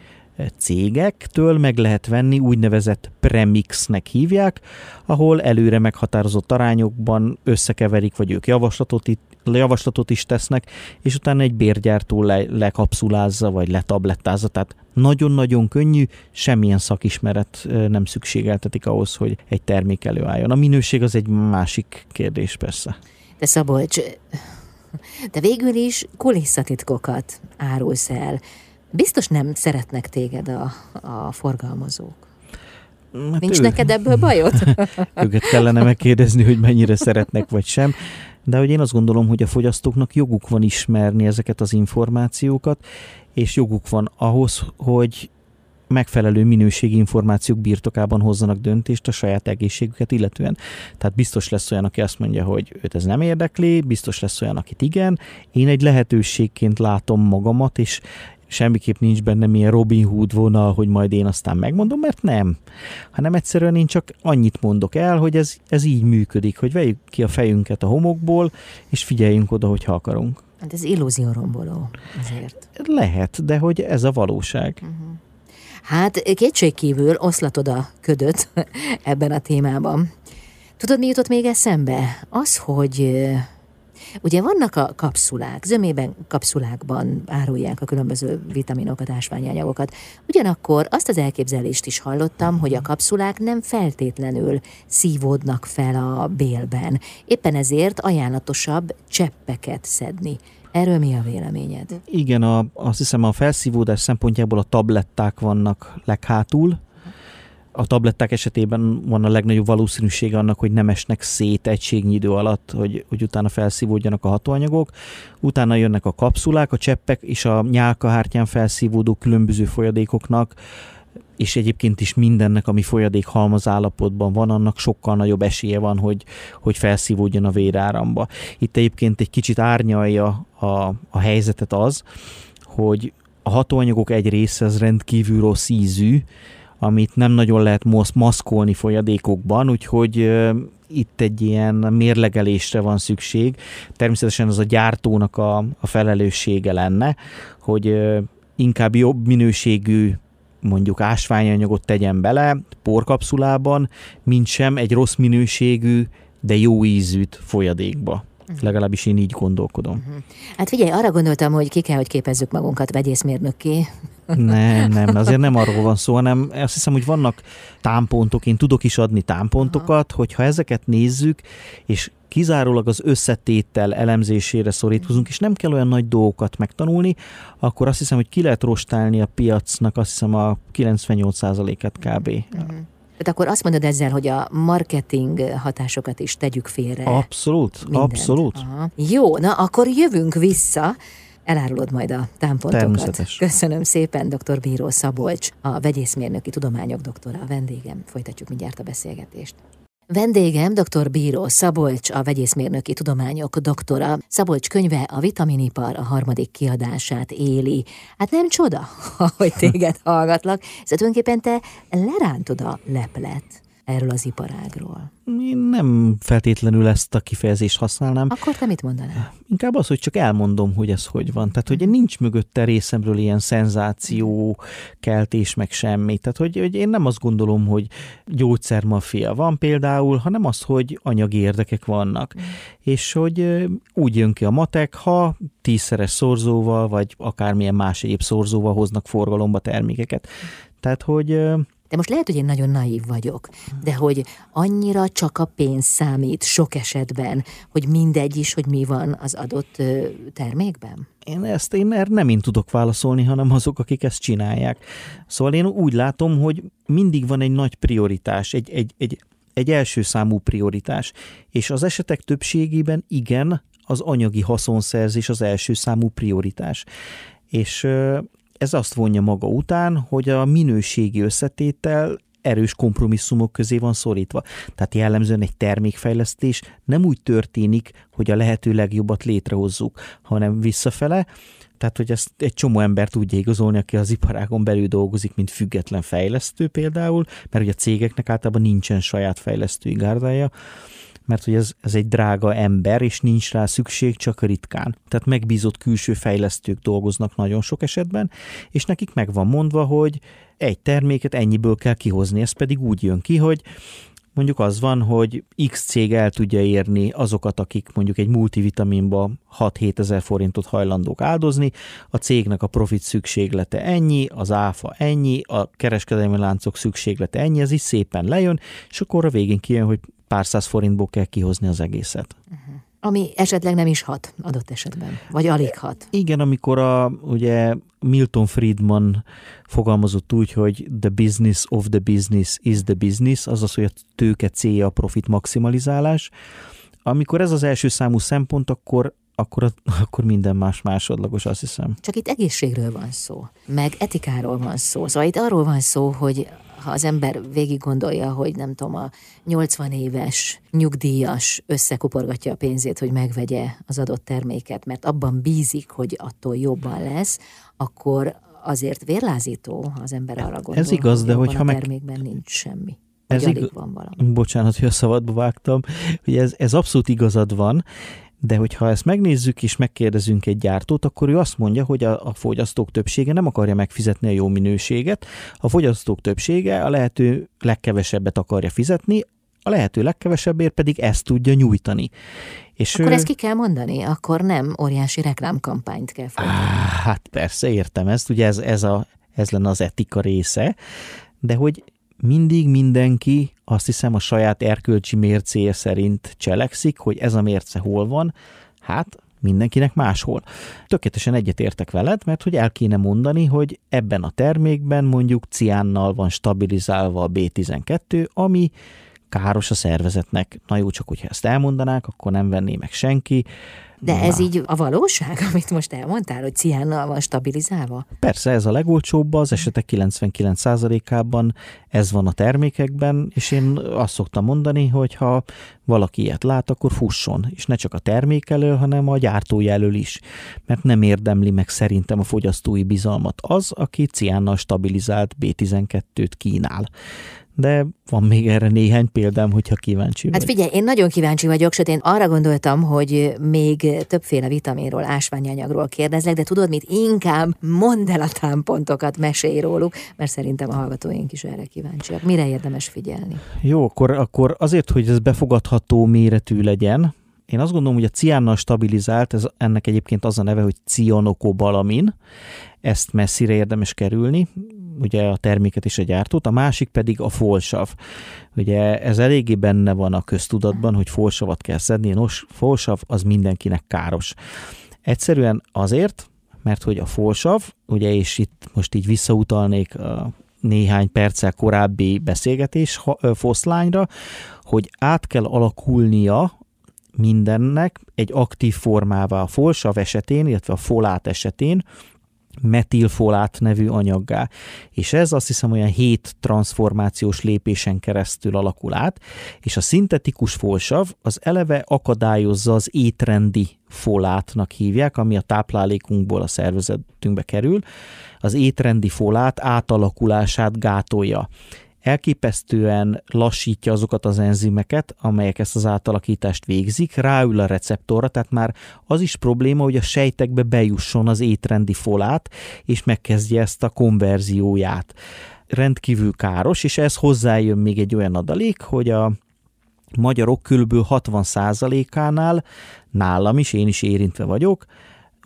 [0.56, 4.60] cégektől meg lehet venni, úgynevezett premixnek hívják,
[5.06, 9.08] ahol előre meghatározott arányokban összekeverik, vagy ők javaslatot,
[9.44, 10.70] javaslatot is tesznek,
[11.02, 18.86] és utána egy bérgyártó le, lekapszulázza, vagy letablettázza, tehát nagyon-nagyon könnyű, semmilyen szakismeret nem szükségeltetik
[18.86, 20.50] ahhoz, hogy egy termék előálljon.
[20.50, 22.98] A minőség az egy másik kérdés persze.
[23.38, 23.98] De Szabolcs,
[25.30, 28.40] te végül is kulisszatitkokat árulsz el.
[28.90, 32.26] Biztos nem szeretnek téged a, a forgalmazók.
[33.32, 33.62] Hát Nincs ő...
[33.62, 34.52] neked ebből bajod?
[35.24, 37.94] Őket kellene megkérdezni, hogy mennyire szeretnek, vagy sem.
[38.44, 42.84] De hogy én azt gondolom, hogy a fogyasztóknak joguk van ismerni ezeket az információkat,
[43.34, 45.30] és joguk van ahhoz, hogy
[45.88, 50.56] megfelelő minőségi információk birtokában hozzanak döntést a saját egészségüket illetően.
[50.98, 54.56] Tehát biztos lesz olyan, aki azt mondja, hogy őt ez nem érdekli, biztos lesz olyan,
[54.56, 55.18] akit igen.
[55.52, 58.00] Én egy lehetőségként látom magamat, és
[58.48, 62.56] semmiképp nincs benne milyen Robin Hood vonal, hogy majd én aztán megmondom, mert nem.
[63.10, 67.22] Hanem egyszerűen én csak annyit mondok el, hogy ez, ez így működik, hogy vegyük ki
[67.22, 68.52] a fejünket a homokból,
[68.88, 70.42] és figyeljünk oda, hogyha akarunk.
[70.60, 71.88] Hát ez illúzió romboló
[72.20, 72.68] azért.
[72.84, 74.78] Lehet, de hogy ez a valóság.
[74.82, 75.16] Uh-huh.
[75.82, 78.48] Hát kétségkívül oszlatod a ködöt
[79.02, 80.12] ebben a témában.
[80.76, 82.26] Tudod, mi jutott még eszembe?
[82.28, 83.26] Az, hogy
[84.22, 89.94] Ugye vannak a kapszulák, zömében kapszulákban árulják a különböző vitaminokat, ásványanyagokat.
[90.28, 97.00] Ugyanakkor azt az elképzelést is hallottam, hogy a kapszulák nem feltétlenül szívódnak fel a bélben.
[97.24, 100.36] Éppen ezért ajánlatosabb cseppeket szedni.
[100.72, 102.00] Erről mi a véleményed?
[102.04, 106.78] Igen, a, azt hiszem a felszívódás szempontjából a tabletták vannak leghátul,
[107.78, 112.72] a tabletták esetében van a legnagyobb valószínűsége annak, hogy nem esnek szét egységnyi idő alatt,
[112.76, 114.90] hogy, hogy utána felszívódjanak a hatóanyagok.
[115.40, 120.54] Utána jönnek a kapszulák, a cseppek és a nyálkahártyán felszívódó különböző folyadékoknak,
[121.36, 126.24] és egyébként is mindennek, ami folyadék halmaz állapotban van, annak sokkal nagyobb esélye van, hogy,
[126.60, 128.26] hogy felszívódjon a véráramba.
[128.58, 130.66] Itt egyébként egy kicsit árnyalja a,
[131.10, 132.02] a helyzetet az,
[132.64, 133.12] hogy
[133.42, 136.22] a hatóanyagok egy része az rendkívül rossz ízű,
[136.78, 140.30] amit nem nagyon lehet maszkolni folyadékokban, úgyhogy
[140.88, 143.56] itt egy ilyen mérlegelésre van szükség.
[143.92, 147.16] Természetesen az a gyártónak a, a felelőssége lenne,
[147.60, 147.98] hogy
[148.56, 150.12] inkább jobb minőségű
[150.60, 153.88] mondjuk ásványanyagot tegyen bele porkapszulában,
[154.22, 156.06] mint sem egy rossz minőségű,
[156.40, 158.24] de jó ízűt folyadékba.
[158.48, 158.62] Uh-huh.
[158.62, 160.02] Legalábbis én így gondolkodom.
[160.06, 160.22] Uh-huh.
[160.56, 163.86] Hát figyelj, arra gondoltam, hogy ki kell, hogy képezzük magunkat vegyészmérnökké.
[164.26, 167.42] Nem, nem, azért nem arról van szó, hanem azt hiszem, hogy vannak
[167.80, 170.16] támpontok, én tudok is adni támpontokat, Aha.
[170.16, 171.40] hogyha ezeket nézzük,
[171.86, 177.14] és kizárólag az összetétel elemzésére szorítkozunk, és nem kell olyan nagy dolgokat megtanulni,
[177.58, 182.28] akkor azt hiszem, hogy ki lehet rostálni a piacnak, azt hiszem a 98%-et kb.
[182.28, 182.76] Uh-huh.
[183.18, 187.04] Tehát akkor azt mondod ezzel, hogy a marketing hatásokat is tegyük félre.
[187.04, 188.04] Abszolút, mindent.
[188.04, 188.56] abszolút.
[188.56, 188.90] Aha.
[188.94, 190.96] Jó, na akkor jövünk vissza.
[191.44, 193.22] Elárulod majd a támpontokat.
[193.38, 194.60] Köszönöm szépen, dr.
[194.60, 198.02] Bíró Szabolcs, a vegyészmérnöki tudományok doktora, a vendégem.
[198.06, 199.54] Folytatjuk mindjárt a beszélgetést.
[200.12, 201.10] Vendégem dr.
[201.10, 204.18] Bíró Szabolcs, a vegyészmérnöki tudományok doktora.
[204.28, 207.84] Szabolcs könyve a vitaminipar a harmadik kiadását éli.
[208.18, 208.88] Hát nem csoda,
[209.36, 215.10] hogy téged hallgatlak, szóval tulajdonképpen te lerántod a leplet erről az iparágról.
[215.40, 218.26] Én nem feltétlenül ezt a kifejezést használnám.
[218.30, 219.34] Akkor te mit mondanál?
[219.48, 221.50] Inkább az, hogy csak elmondom, hogy ez hogy van.
[221.50, 224.56] Tehát, hogy nincs mögötte részemről ilyen szenzáció,
[225.00, 226.18] keltés, meg semmi.
[226.18, 227.86] Tehát, hogy, hogy én nem azt gondolom, hogy
[228.26, 232.34] gyógyszermafia van például, hanem az, hogy anyagi érdekek vannak.
[232.38, 232.42] Mm.
[232.80, 238.74] És hogy úgy jön ki a matek, ha tízszeres szorzóval, vagy akármilyen más egyéb szorzóval
[238.74, 240.28] hoznak forgalomba termékeket.
[240.80, 241.40] Tehát, hogy
[241.88, 243.48] de most lehet, hogy én nagyon naív vagyok,
[243.82, 249.16] de hogy annyira csak a pénz számít sok esetben, hogy mindegy is, hogy mi van
[249.20, 249.82] az adott
[250.32, 251.08] termékben?
[251.24, 254.84] Én ezt én erre nem én tudok válaszolni, hanem azok, akik ezt csinálják.
[255.26, 259.22] Szóval én úgy látom, hogy mindig van egy nagy prioritás, egy, egy, egy,
[259.52, 261.12] egy első számú prioritás,
[261.50, 266.84] és az esetek többségében igen, az anyagi haszonszerzés az első számú prioritás.
[267.48, 267.86] És
[268.58, 274.42] ez azt vonja maga után, hogy a minőségi összetétel erős kompromisszumok közé van szorítva.
[274.74, 281.26] Tehát jellemzően egy termékfejlesztés nem úgy történik, hogy a lehető legjobbat létrehozzuk, hanem visszafele,
[281.78, 286.02] tehát, hogy ezt egy csomó ember tudja igazolni, aki az iparágon belül dolgozik, mint független
[286.02, 290.50] fejlesztő például, mert ugye a cégeknek általában nincsen saját fejlesztői gárdája,
[291.28, 294.96] mert hogy ez, ez egy drága ember, és nincs rá szükség csak ritkán.
[295.08, 298.30] Tehát megbízott külső fejlesztők dolgoznak nagyon sok esetben,
[298.70, 300.18] és nekik meg van mondva, hogy
[300.56, 303.62] egy terméket ennyiből kell kihozni, ez pedig úgy jön ki, hogy
[304.38, 309.98] mondjuk az van, hogy X cég el tudja érni azokat, akik mondjuk egy multivitaminba 6-7
[309.98, 311.70] ezer forintot hajlandók áldozni,
[312.10, 317.70] a cégnek a profit szükséglete ennyi, az áfa ennyi, a kereskedelmi láncok szükséglete ennyi, ez
[317.70, 321.80] is szépen lejön, és akkor a végén kijön, hogy pár száz forintból kell kihozni az
[321.80, 322.36] egészet.
[322.50, 322.74] Uh-huh.
[323.08, 326.06] Ami esetleg nem is hat adott esetben, vagy alig hat.
[326.10, 329.24] Igen, amikor a, ugye Milton Friedman
[329.66, 334.48] fogalmazott úgy, hogy the business of the business is the business, azaz, hogy a tőke
[334.48, 336.30] célja a profit maximalizálás.
[337.02, 339.72] Amikor ez az első számú szempont, akkor akkor,
[340.02, 341.94] akkor minden más másodlagos, azt hiszem.
[342.00, 345.06] Csak itt egészségről van szó, meg etikáról van szó.
[345.06, 346.48] Szóval itt arról van szó, hogy
[346.78, 349.10] ha az ember végig gondolja, hogy nem tudom, a
[349.44, 356.16] 80 éves nyugdíjas összekuporgatja a pénzét, hogy megvegye az adott terméket, mert abban bízik, hogy
[356.18, 357.38] attól jobban lesz,
[357.76, 361.78] akkor azért vérlázító, ha az ember arra gondol, Ez igaz, de hogyha meg...
[361.78, 362.98] termékben nincs semmi.
[363.26, 363.70] Ez ig...
[363.72, 364.32] van valami.
[364.32, 365.80] Bocsánat, hogy a szabadba vágtam,
[366.24, 367.84] hogy ez, ez abszolút igazad van,
[368.40, 372.34] de hogyha ezt megnézzük és megkérdezünk egy gyártót, akkor ő azt mondja, hogy a, a
[372.34, 378.70] fogyasztók többsége nem akarja megfizetni a jó minőséget, a fogyasztók többsége a lehető legkevesebbet akarja
[378.70, 379.22] fizetni,
[379.62, 382.08] a lehető legkevesebbért pedig ezt tudja nyújtani.
[382.74, 383.14] És akkor ő...
[383.14, 386.60] ezt ki kell mondani, akkor nem óriási reklámkampányt kell folytatni.
[387.02, 390.76] Hát persze, értem ezt, ugye ez, ez, a, ez lenne az etika része,
[391.40, 391.84] de hogy
[392.22, 398.06] mindig mindenki azt hiszem a saját erkölcsi mércéje szerint cselekszik, hogy ez a mérce hol
[398.06, 398.34] van,
[398.80, 400.42] hát mindenkinek máshol.
[400.86, 406.28] Tökéletesen egyetértek veled, mert hogy el kéne mondani, hogy ebben a termékben mondjuk ciánnal van
[406.28, 408.70] stabilizálva a B12, ami
[409.28, 410.60] káros a szervezetnek.
[410.66, 413.44] Na jó, csak hogyha ezt elmondanák, akkor nem venné meg senki.
[414.00, 414.18] De Na.
[414.18, 418.06] ez így a valóság, amit most elmondtál, hogy ciánnal van stabilizálva?
[418.18, 421.54] Persze, ez a legolcsóbb, az esetek 99%-ában
[421.88, 425.42] ez van a termékekben, és én azt szoktam mondani, hogy ha
[425.84, 429.94] valaki ilyet lát, akkor fusson, és ne csak a termék elől, hanem a gyártója elől
[429.94, 430.20] is,
[430.66, 436.88] mert nem érdemli meg szerintem a fogyasztói bizalmat az, aki ciánnal stabilizált B12-t kínál
[437.58, 440.38] de van még erre néhány példám, hogyha kíváncsi vagy.
[440.38, 445.88] Hát figyelj, én nagyon kíváncsi vagyok, sőt én arra gondoltam, hogy még többféle vitaminról, ásványanyagról
[445.88, 451.32] kérdezlek, de tudod mit, inkább mondd el a támpontokat, mesélj róluk, mert szerintem a hallgatóink
[451.32, 452.22] is erre kíváncsiak.
[452.22, 453.40] Mire érdemes figyelni?
[453.60, 457.14] Jó, akkor, akkor azért, hogy ez befogadható méretű legyen,
[457.46, 462.14] én azt gondolom, hogy a ciánnal stabilizált, ez, ennek egyébként az a neve, hogy cionokobalamin,
[462.80, 464.48] ezt messzire érdemes kerülni,
[465.00, 467.94] ugye a terméket és a gyártót, a másik pedig a folsav.
[468.56, 473.84] Ugye ez eléggé benne van a köztudatban, hogy folsavat kell szedni, nos, folsav az mindenkinek
[473.86, 474.34] káros.
[475.02, 476.30] Egyszerűen azért,
[476.62, 480.30] mert hogy a folsav, ugye és itt most így visszautalnék a
[480.60, 483.00] néhány perccel korábbi beszélgetés
[483.34, 484.08] foszlányra,
[484.62, 486.58] hogy át kell alakulnia
[487.16, 491.84] mindennek egy aktív formává a folsav esetén, illetve a folát esetén,
[492.62, 494.48] metilfolát nevű anyaggá.
[494.90, 499.20] És ez azt hiszem olyan hét transformációs lépésen keresztül alakul át,
[499.60, 506.46] és a szintetikus folsav az eleve akadályozza az étrendi folátnak hívják, ami a táplálékunkból a
[506.46, 507.78] szervezetünkbe kerül,
[508.40, 511.48] az étrendi folát átalakulását gátolja
[512.00, 518.74] elképesztően lassítja azokat az enzimeket, amelyek ezt az átalakítást végzik, ráül a receptorra, tehát már
[519.06, 522.50] az is probléma, hogy a sejtekbe bejusson az étrendi folát,
[522.84, 525.14] és megkezdje ezt a konverzióját.
[525.66, 529.32] Rendkívül káros, és ez hozzájön még egy olyan adalék, hogy a
[530.16, 530.94] magyarok kb.
[531.08, 532.64] 60%-ánál,
[533.10, 534.86] nálam is, én is érintve vagyok,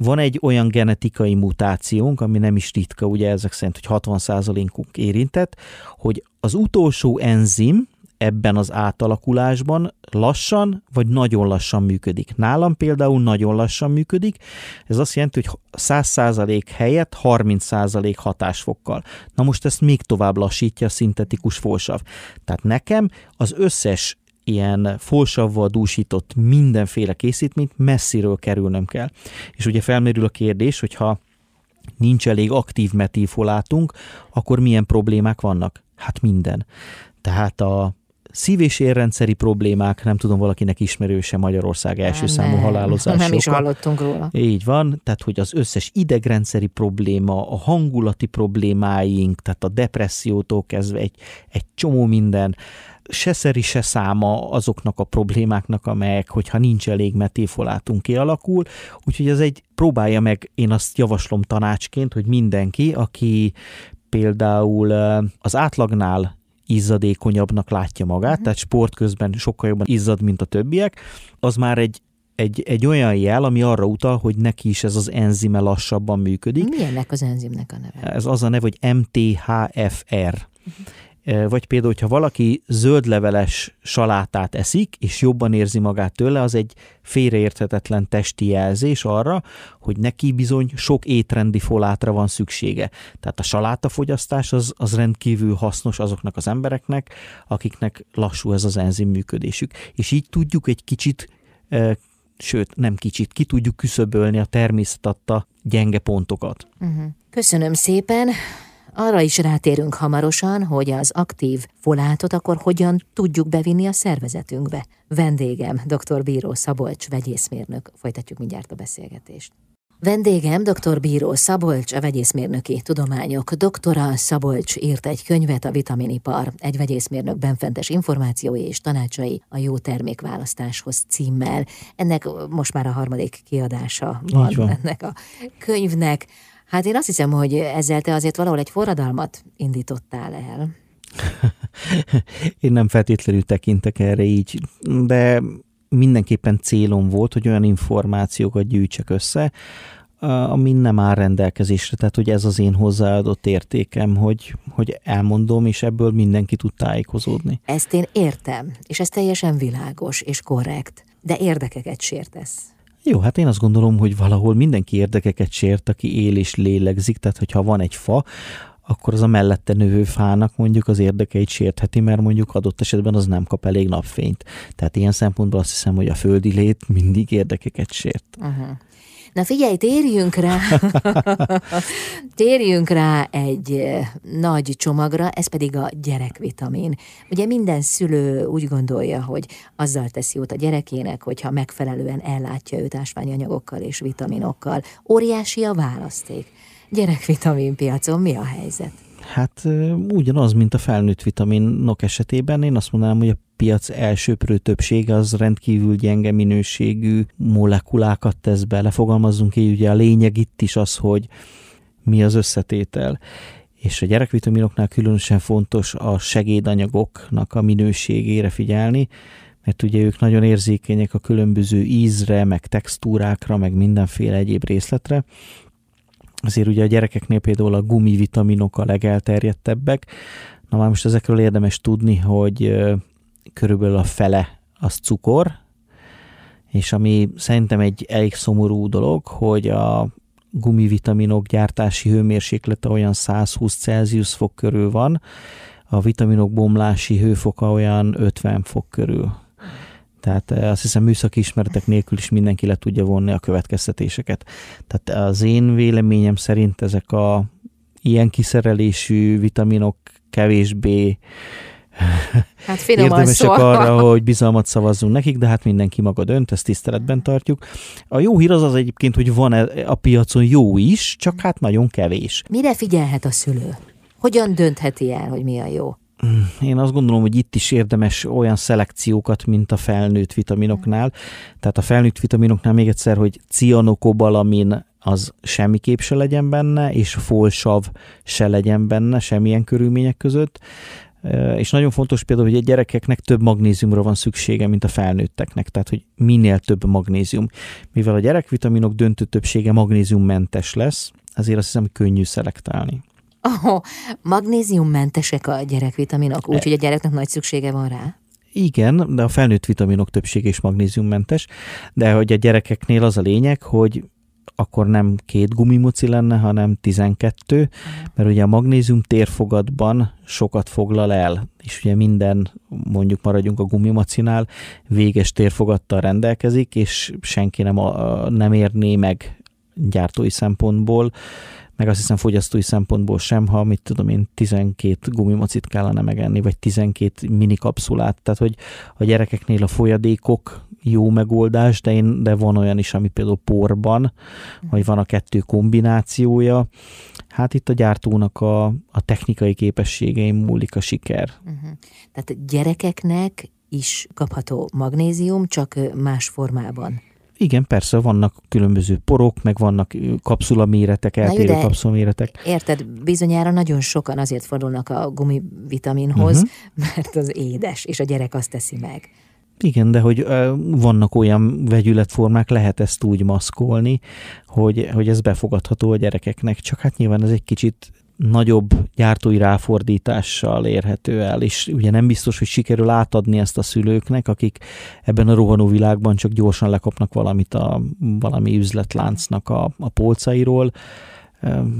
[0.02, 5.56] van egy olyan genetikai mutációnk, ami nem is ritka, ugye ezek szerint, hogy 60%-unk érintett,
[5.96, 7.88] hogy az utolsó enzim
[8.22, 12.36] ebben az átalakulásban lassan vagy nagyon lassan működik.
[12.36, 14.36] Nálam például nagyon lassan működik,
[14.86, 19.02] ez azt jelenti, hogy 100% helyett 30% hatásfokkal.
[19.34, 22.00] Na most ezt még tovább lassítja a szintetikus folsav.
[22.44, 29.08] Tehát nekem az összes ilyen folsavval dúsított mindenféle készítményt messziről kerülnöm kell.
[29.52, 31.18] És ugye felmerül a kérdés, hogyha
[31.98, 33.92] nincs elég aktív metilfolátunk,
[34.32, 35.82] akkor milyen problémák vannak?
[35.96, 36.66] Hát minden.
[37.20, 37.94] Tehát a
[38.32, 43.16] szív- és érrendszeri problémák, nem tudom, valakinek ismerőse Magyarország első nem, számú halálozása.
[43.16, 44.28] Nem is hallottunk róla.
[44.32, 50.98] Így van, tehát hogy az összes idegrendszeri probléma, a hangulati problémáink, tehát a depressziótól kezdve
[50.98, 51.14] egy,
[51.48, 52.56] egy csomó minden,
[53.08, 58.64] se szeri, se száma azoknak a problémáknak, amelyek, hogyha nincs elég metéfolátunk kialakul,
[59.04, 63.52] úgyhogy ez egy, próbálja meg, én azt javaslom tanácsként, hogy mindenki, aki
[64.08, 64.92] például
[65.38, 68.44] az átlagnál izzadékonyabbnak látja magát, uh-huh.
[68.44, 71.00] tehát sport közben sokkal jobban izzad, mint a többiek,
[71.40, 72.00] az már egy
[72.34, 76.68] egy, egy olyan jel, ami arra utal, hogy neki is ez az enzime lassabban működik.
[76.68, 78.12] Milyennek az enzimnek a neve?
[78.14, 80.46] Ez az a neve, hogy MTHFR.
[80.66, 80.86] Uh-huh.
[81.24, 88.08] Vagy például, hogyha valaki zöldleveles salátát eszik, és jobban érzi magát tőle, az egy félreérthetetlen
[88.08, 89.42] testi jelzés arra,
[89.80, 92.90] hogy neki bizony sok étrendi folátra van szüksége.
[93.20, 97.14] Tehát a salátafogyasztás az, az rendkívül hasznos azoknak az embereknek,
[97.48, 99.72] akiknek lassú ez az enzim működésük.
[99.94, 101.28] És így tudjuk egy kicsit
[102.38, 106.66] sőt, nem kicsit, ki tudjuk küszöbölni a természet adta gyenge pontokat.
[106.80, 107.04] Uh-huh.
[107.30, 108.28] Köszönöm szépen.
[108.94, 114.86] Arra is rátérünk hamarosan, hogy az aktív folátot akkor hogyan tudjuk bevinni a szervezetünkbe.
[115.08, 116.22] Vendégem, dr.
[116.22, 117.90] Bíró Szabolcs, vegyészmérnök.
[117.96, 119.52] Folytatjuk mindjárt a beszélgetést.
[120.04, 121.00] Vendégem dr.
[121.00, 124.16] Bíró Szabolcs, a vegyészmérnöki tudományok doktora.
[124.16, 131.04] Szabolcs írt egy könyvet a vitaminipar, egy vegyészmérnök benfentes információi és tanácsai a jó termékválasztáshoz
[131.08, 131.66] címmel.
[131.96, 134.68] Ennek most már a harmadik kiadása van, van.
[134.68, 135.14] ennek a
[135.58, 136.26] könyvnek.
[136.72, 140.74] Hát én azt hiszem, hogy ezzel te azért valahol egy forradalmat indítottál el.
[142.60, 144.60] én nem feltétlenül tekintek erre így,
[145.04, 145.42] de
[145.88, 149.52] mindenképpen célom volt, hogy olyan információkat gyűjtsek össze,
[150.18, 151.96] ami nem áll rendelkezésre.
[151.96, 157.60] Tehát, hogy ez az én hozzáadott értékem, hogy, hogy elmondom, és ebből mindenki tud tájékozódni.
[157.64, 162.71] Ezt én értem, és ez teljesen világos és korrekt, de érdekeket sértesz.
[163.04, 167.38] Jó, hát én azt gondolom, hogy valahol mindenki érdekeket sért, aki él és lélegzik, tehát
[167.38, 168.24] hogyha van egy fa,
[168.86, 173.26] akkor az a mellette növő fának mondjuk az érdekeit sértheti, mert mondjuk adott esetben az
[173.26, 174.44] nem kap elég napfényt.
[174.74, 178.36] Tehát ilyen szempontból azt hiszem, hogy a földi lét mindig érdekeket sért.
[178.38, 178.66] Uh-huh.
[179.32, 180.58] Na figyelj, térjünk rá,
[182.34, 186.94] térjünk rá egy nagy csomagra, ez pedig a gyerekvitamin.
[187.30, 192.94] Ugye minden szülő úgy gondolja, hogy azzal teszi jót a gyerekének, hogyha megfelelően ellátja őt
[192.94, 194.82] ásványanyagokkal és vitaminokkal.
[195.08, 196.46] Óriási a választék.
[196.88, 198.92] Gyerekvitamin piacon mi a helyzet?
[199.22, 199.68] Hát
[200.08, 202.62] ugyanaz, mint a felnőtt vitaminok esetében.
[202.62, 208.80] Én azt mondanám, hogy a piac elsőprő többsége az rendkívül gyenge minőségű molekulákat tesz be.
[208.80, 211.28] Lefogalmazzunk így, ugye a lényeg itt is az, hogy
[212.02, 213.18] mi az összetétel.
[213.74, 219.08] És a gyerekvitaminoknál különösen fontos a segédanyagoknak a minőségére figyelni,
[219.64, 225.24] mert ugye ők nagyon érzékenyek a különböző ízre, meg textúrákra, meg mindenféle egyéb részletre.
[226.42, 230.06] Azért ugye a gyerekeknél például a gumivitaminok a legelterjedtebbek.
[230.68, 232.82] Na már most ezekről érdemes tudni, hogy
[233.52, 235.52] körülbelül a fele az cukor,
[236.70, 240.08] és ami szerintem egy elég szomorú dolog, hogy a
[240.50, 245.20] gumivitaminok gyártási hőmérséklete olyan 120 Celsius fok körül van,
[245.88, 249.41] a vitaminok bomlási hőfoka olyan 50 fok körül.
[250.22, 254.44] Tehát eh, azt hiszem műszaki ismeretek nélkül is mindenki le tudja vonni a következtetéseket.
[254.86, 257.44] Tehát az én véleményem szerint ezek a
[258.02, 259.96] ilyen kiszerelésű vitaminok
[260.30, 261.18] kevésbé
[262.66, 263.70] hát érdemesek szólva.
[263.70, 267.66] arra, hogy bizalmat szavazzunk nekik, de hát mindenki maga dönt, ezt tiszteletben tartjuk.
[268.08, 269.52] A jó hír az az egyébként, hogy van
[269.86, 272.42] a piacon jó is, csak hát nagyon kevés.
[272.50, 273.76] Mire figyelhet a szülő?
[274.18, 275.96] Hogyan döntheti el, hogy mi a jó?
[276.60, 281.12] Én azt gondolom, hogy itt is érdemes olyan szelekciókat, mint a felnőtt vitaminoknál.
[281.60, 287.84] Tehát a felnőtt vitaminoknál még egyszer, hogy cianokobalamin az semmiképp se legyen benne, és folsav
[288.24, 290.60] se legyen benne semmilyen körülmények között.
[291.56, 295.88] És nagyon fontos például, hogy a gyerekeknek több magnéziumra van szüksége, mint a felnőtteknek, tehát
[295.88, 297.46] hogy minél több magnézium.
[297.92, 303.00] Mivel a gyerekvitaminok döntő többsége magnéziummentes lesz, ezért azt hiszem, hogy könnyű szelektálni.
[303.42, 303.80] Oh,
[304.22, 308.16] magnéziummentesek a gyerekvitaminok, úgyhogy a gyereknek nagy szüksége van rá?
[308.52, 311.46] Igen, de a felnőtt vitaminok többsége is magnéziummentes,
[311.92, 314.04] de hogy a gyerekeknél az a lényeg, hogy
[314.54, 317.68] akkor nem két gumimoci lenne, hanem 12,
[318.14, 324.46] mert ugye a magnézium térfogatban sokat foglal el, és ugye minden, mondjuk maradjunk a gumimacinál,
[324.88, 329.42] véges térfogattal rendelkezik, és senki nem, a, nem érné meg
[329.74, 331.12] gyártói szempontból,
[331.76, 336.58] meg azt hiszem fogyasztói szempontból sem, ha mit tudom én 12 gumimacit kellene megenni, vagy
[336.58, 338.56] 12 mini kapszulát, tehát hogy
[338.96, 344.12] a gyerekeknél a folyadékok jó megoldás, de, én, de van olyan is, ami például porban,
[344.70, 346.66] vagy van a kettő kombinációja.
[347.28, 351.30] Hát itt a gyártónak a, a technikai képességeim múlik a siker.
[351.40, 351.70] Uh-huh.
[352.12, 357.00] Tehát gyerekeknek is kapható magnézium, csak más formában.
[357.42, 362.42] Igen, persze, vannak különböző porok, meg vannak kapszulaméretek, eltérő kapszulaméretek.
[362.46, 366.50] Érted, bizonyára nagyon sokan azért fordulnak a gumivitaminhoz, uh-huh.
[366.74, 369.10] mert az édes, és a gyerek azt teszi meg.
[369.58, 370.26] Igen, de hogy
[370.58, 374.00] vannak olyan vegyületformák, lehet ezt úgy maszkolni,
[374.46, 380.66] hogy, hogy ez befogadható a gyerekeknek, csak hát nyilván ez egy kicsit nagyobb gyártói ráfordítással
[380.66, 384.58] érhető el, és ugye nem biztos, hogy sikerül átadni ezt a szülőknek, akik
[385.02, 390.72] ebben a rohanó világban csak gyorsan lekapnak valamit a valami üzletláncnak a, a polcairól.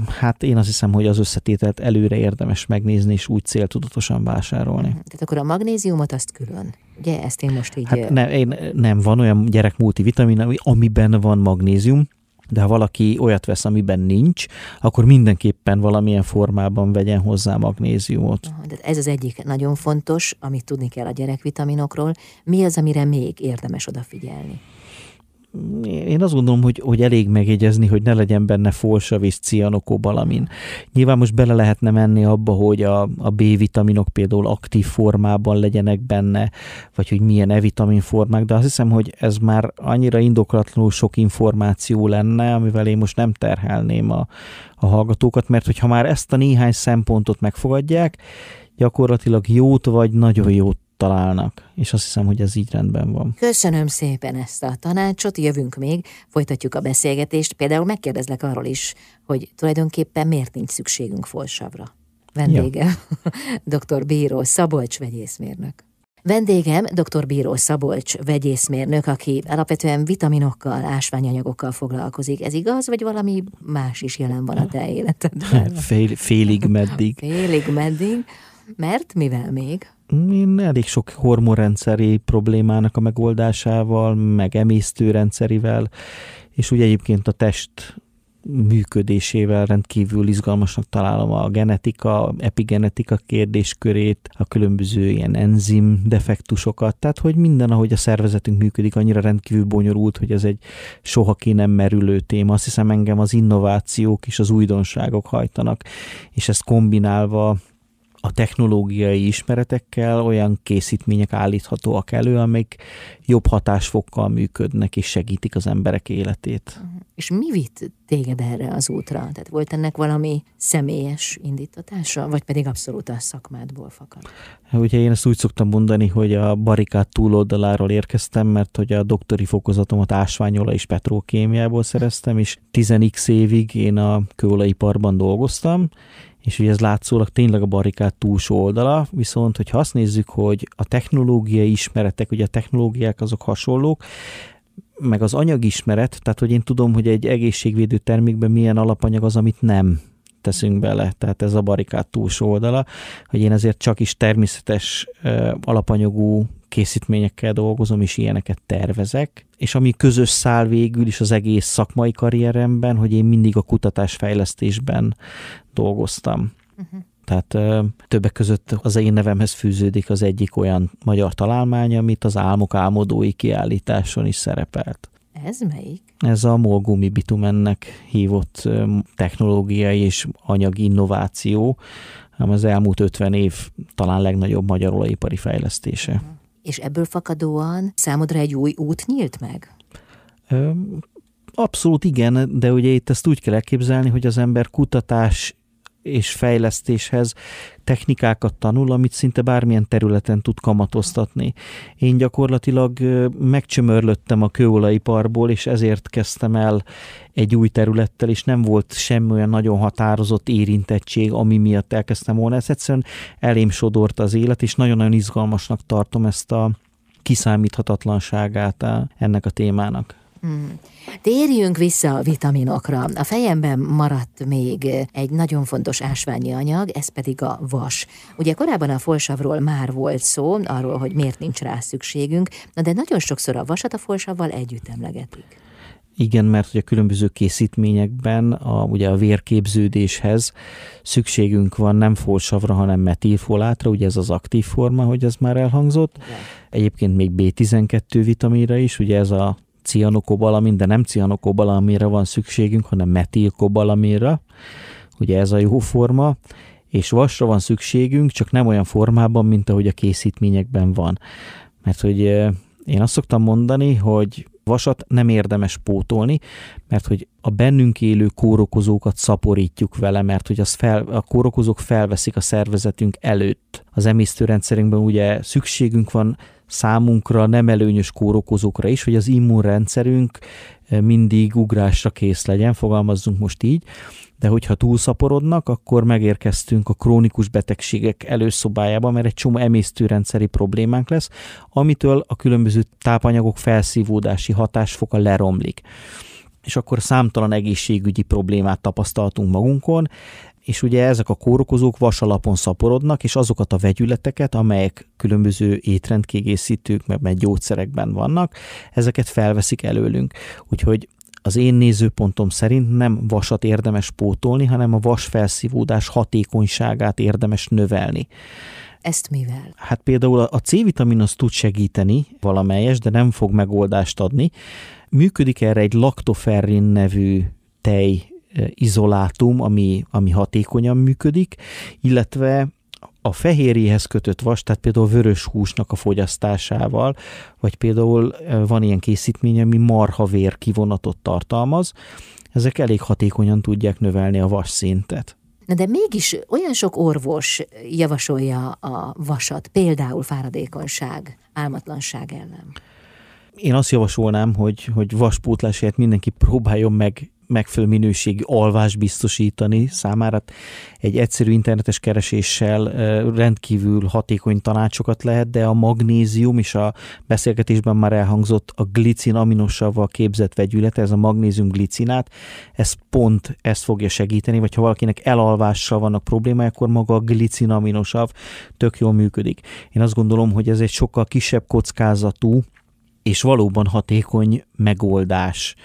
[0.07, 4.87] Hát én azt hiszem, hogy az összetételt előre érdemes megnézni, és úgy céltudatosan vásárolni.
[4.87, 6.73] Tehát akkor a magnéziumot azt külön.
[6.99, 7.87] Ugye ezt én most így...
[7.87, 12.07] Hát ne, én, nem, van olyan gyerek multivitamin, amiben van magnézium,
[12.53, 14.45] de ha valaki olyat vesz, amiben nincs,
[14.81, 18.47] akkor mindenképpen valamilyen formában vegyen hozzá magnéziumot.
[18.67, 22.13] De ez az egyik nagyon fontos, amit tudni kell a gyerekvitaminokról.
[22.43, 24.59] Mi az, amire még érdemes odafigyelni?
[26.07, 30.49] Én azt gondolom, hogy, hogy elég megjegyezni, hogy ne legyen benne folsavíz, cianokobalamin.
[30.93, 36.51] Nyilván most bele lehetne menni abba, hogy a, a B-vitaminok például aktív formában legyenek benne,
[36.95, 42.07] vagy hogy milyen E-vitamin formák, de azt hiszem, hogy ez már annyira indoklatlanul sok információ
[42.07, 44.27] lenne, amivel én most nem terhelném a,
[44.75, 48.17] a hallgatókat, mert hogyha már ezt a néhány szempontot megfogadják,
[48.77, 53.33] gyakorlatilag jót vagy nagyon jót találnak, és azt hiszem, hogy ez így rendben van.
[53.39, 58.93] Köszönöm szépen ezt a tanácsot, jövünk még, folytatjuk a beszélgetést, például megkérdezlek arról is,
[59.25, 61.95] hogy tulajdonképpen miért nincs szükségünk folsavra.
[62.33, 62.91] Vendége, ja.
[63.77, 64.05] dr.
[64.05, 65.73] Bíró Szabolcs vegyészmérnök.
[66.25, 67.25] Vendégem dr.
[67.25, 72.41] Bíró Szabolcs vegyészmérnök, aki alapvetően vitaminokkal, ásványanyagokkal foglalkozik.
[72.41, 75.73] Ez igaz, vagy valami más is jelen van a te életedben?
[75.73, 77.17] Fél, félig meddig.
[77.17, 78.25] Félig meddig.
[78.75, 79.87] Mert mivel még?
[80.31, 85.89] Én elég sok hormonrendszeri problémának a megoldásával, meg emésztőrendszerivel,
[86.51, 88.01] és úgy egyébként a test
[88.47, 97.35] működésével rendkívül izgalmasnak találom a genetika, epigenetika kérdéskörét, a különböző ilyen enzim defektusokat, tehát hogy
[97.35, 100.57] minden, ahogy a szervezetünk működik, annyira rendkívül bonyolult, hogy ez egy
[101.01, 102.53] soha ki nem merülő téma.
[102.53, 105.83] Azt hiszem engem az innovációk és az újdonságok hajtanak,
[106.31, 107.57] és ezt kombinálva
[108.25, 112.75] a technológiai ismeretekkel olyan készítmények állíthatóak elő, amik
[113.25, 116.79] jobb hatásfokkal működnek és segítik az emberek életét.
[116.81, 116.95] Mhm.
[117.15, 119.19] És mi vitt téged erre az útra?
[119.19, 124.21] Tehát volt ennek valami személyes indítatása, vagy pedig abszolút a szakmádból fakad?
[124.71, 129.45] Ugye én ezt úgy szoktam mondani, hogy a barikát túloldaláról érkeztem, mert hogy a doktori
[129.45, 135.89] fokozatomat ásványola és petrokémiából szereztem, és 10x évig én a kőolajiparban dolgoztam,
[136.43, 140.83] és ugye ez látszólag tényleg a barikát túlsó oldala, viszont hogyha azt nézzük, hogy a
[140.83, 144.03] technológiai ismeretek, ugye a technológiák azok hasonlók,
[144.99, 149.61] meg az anyagismeret, tehát hogy én tudom, hogy egy egészségvédő termékben milyen alapanyag az, amit
[149.61, 149.99] nem
[150.41, 152.85] teszünk bele, tehát ez a barikát túlsó oldala,
[153.25, 155.07] hogy én ezért csak is természetes
[155.61, 159.45] alapanyagú készítményekkel dolgozom, és ilyeneket tervezek.
[159.57, 165.15] És ami közös szál végül is az egész szakmai karrieremben, hogy én mindig a kutatásfejlesztésben
[165.73, 166.51] dolgoztam.
[166.77, 166.99] Uh-huh.
[167.25, 172.37] Tehát ö, többek között az én nevemhez fűződik az egyik olyan magyar találmány, amit az
[172.37, 175.09] Álmok álmodói kiállításon is szerepelt.
[175.45, 176.01] Ez melyik?
[176.17, 178.69] Ez a molgumi bitumennek hívott
[179.15, 181.77] technológiai és anyagi innováció,
[182.37, 186.21] ami az elmúlt 50 év talán legnagyobb magyar olajipari fejlesztése.
[186.63, 189.75] És ebből fakadóan számodra egy új út nyílt meg?
[191.53, 195.55] Abszolút igen, de ugye itt ezt úgy kell elképzelni, hogy az ember kutatás
[196.03, 197.33] és fejlesztéshez
[197.83, 201.53] technikákat tanul, amit szinte bármilyen területen tud kamatoztatni.
[201.95, 202.99] Én gyakorlatilag
[203.39, 206.83] megcsömörlöttem a kőolajiparból, és ezért kezdtem el
[207.33, 212.55] egy új területtel, és nem volt semmi olyan nagyon határozott érintettség, ami miatt elkezdtem volna.
[212.55, 213.05] Ez egyszerűen
[213.39, 216.71] elém sodort az élet, és nagyon-nagyon izgalmasnak tartom ezt a
[217.21, 218.85] kiszámíthatatlanságát
[219.17, 220.22] ennek a témának.
[220.43, 220.79] Hmm.
[221.21, 223.05] Térjünk vissza a vitaminokra.
[223.15, 228.07] A fejemben maradt még egy nagyon fontos ásványi anyag, ez pedig a vas.
[228.37, 233.19] Ugye korábban a folsavról már volt szó, arról, hogy miért nincs rá szükségünk, de nagyon
[233.19, 235.61] sokszor a vasat a folsavval együtt emlegetik.
[236.15, 240.53] Igen, mert a különböző készítményekben a, ugye a vérképződéshez
[241.03, 246.15] szükségünk van nem folsavra, hanem metilfolátra, ugye ez az aktív forma, hogy ez már elhangzott.
[246.17, 246.39] Igen.
[246.69, 253.09] Egyébként még B12 vitaminra is, ugye ez a cianokobalamin, de nem cianokobalamira van szükségünk, hanem
[253.09, 254.41] metilkobalamira,
[255.19, 256.35] ugye ez a jó forma,
[256.89, 261.19] és vasra van szükségünk, csak nem olyan formában, mint ahogy a készítményekben van.
[261.83, 262.19] Mert hogy
[262.85, 266.39] én azt szoktam mondani, hogy vasat nem érdemes pótolni,
[266.87, 272.35] mert hogy a bennünk élő kórokozókat szaporítjuk vele, mert hogy az fel, a kórokozók felveszik
[272.35, 273.83] a szervezetünk előtt.
[273.91, 280.39] Az emésztőrendszerünkben ugye szükségünk van számunkra nem előnyös kórokozókra is, hogy az immunrendszerünk
[280.87, 283.83] eh, mindig ugrásra kész legyen, fogalmazzunk most így,
[284.39, 291.29] de hogyha túlszaporodnak, akkor megérkeztünk a krónikus betegségek előszobájába, mert egy csomó emésztőrendszeri problémánk lesz,
[291.69, 295.81] amitől a különböző tápanyagok felszívódási hatásfoka leromlik
[296.63, 300.09] és akkor számtalan egészségügyi problémát tapasztaltunk magunkon,
[300.59, 307.21] és ugye ezek a kórokozók vasalapon szaporodnak, és azokat a vegyületeket, amelyek különböző étrendkiegészítők, meg,
[307.21, 308.55] meg gyógyszerekben vannak,
[308.93, 310.33] ezeket felveszik előlünk.
[310.69, 311.07] Úgyhogy
[311.45, 318.27] az én nézőpontom szerint nem vasat érdemes pótolni, hanem a vas felszívódás hatékonyságát érdemes növelni.
[319.01, 319.73] Ezt mivel?
[319.75, 324.51] Hát például a C-vitamin az tud segíteni valamelyes, de nem fog megoldást adni.
[325.15, 327.43] Működik erre egy laktoferrin nevű
[327.81, 328.23] tej
[328.73, 331.55] izolátum, ami, ami hatékonyan működik,
[332.01, 332.67] illetve
[333.21, 337.15] a fehérjéhez kötött vas, tehát például vörös húsnak a fogyasztásával,
[337.59, 338.35] vagy például
[338.67, 341.93] van ilyen készítmény, ami marhavér kivonatot tartalmaz,
[342.51, 345.37] ezek elég hatékonyan tudják növelni a vas szintet.
[345.65, 352.71] Na de mégis olyan sok orvos javasolja a vasat, például fáradékonyság, álmatlanság ellen.
[353.55, 360.43] Én azt javasolnám, hogy, hogy vaspótlásért mindenki próbáljon meg megfelelő minőségi alvást biztosítani számára.
[360.97, 362.83] Egy egyszerű internetes kereséssel
[363.35, 366.93] rendkívül hatékony tanácsokat lehet, de a magnézium és a
[367.27, 372.29] beszélgetésben már elhangzott a glicin aminosavval képzett vegyület, ez a magnézium glicinát,
[372.73, 377.69] ez pont ezt fogja segíteni, vagy ha valakinek elalvással vannak problémái, akkor maga a glicin
[377.69, 378.29] aminosav
[378.77, 379.59] tök jól működik.
[379.91, 382.61] Én azt gondolom, hogy ez egy sokkal kisebb kockázatú,
[383.23, 385.75] és valóban hatékony megoldás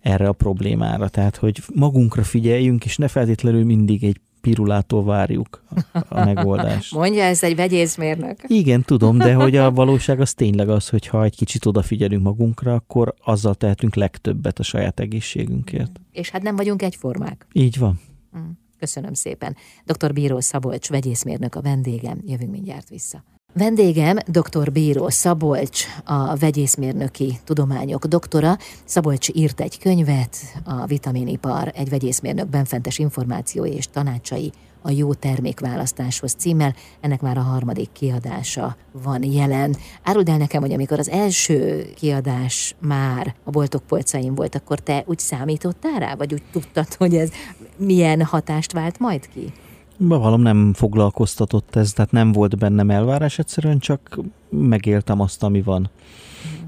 [0.00, 1.08] erre a problémára.
[1.08, 5.64] Tehát, hogy magunkra figyeljünk, és ne feltétlenül mindig egy pirulától várjuk
[6.08, 6.94] a megoldást.
[7.04, 8.38] Mondja ez egy vegyészmérnök.
[8.46, 12.74] Igen, tudom, de hogy a valóság az tényleg az, hogy ha egy kicsit odafigyelünk magunkra,
[12.74, 16.00] akkor azzal tehetünk legtöbbet a saját egészségünkért.
[16.12, 17.46] És hát nem vagyunk egyformák.
[17.52, 18.00] Így van.
[18.38, 18.50] Mm.
[18.78, 19.56] Köszönöm szépen.
[19.84, 20.12] Dr.
[20.12, 22.20] Bíró Szabolcs, vegyészmérnök a vendégem.
[22.26, 23.24] Jövünk mindjárt vissza.
[23.56, 24.72] Vendégem dr.
[24.72, 28.56] Bíró Szabolcs, a vegyészmérnöki tudományok doktora.
[28.84, 34.52] Szabolcs írt egy könyvet, a Vitaminipar, egy vegyészmérnök benfentes információi és tanácsai
[34.82, 36.74] a jó termékválasztáshoz címmel.
[37.00, 39.76] Ennek már a harmadik kiadása van jelen.
[40.02, 45.04] Áruld el nekem, hogy amikor az első kiadás már a boltok polcain volt, akkor te
[45.06, 47.30] úgy számítottál rá, vagy úgy tudtad, hogy ez
[47.76, 49.52] milyen hatást vált majd ki?
[49.96, 54.18] Bevallom, nem foglalkoztatott ez, tehát nem volt bennem elvárás, egyszerűen csak
[54.48, 55.90] megéltem azt, ami van.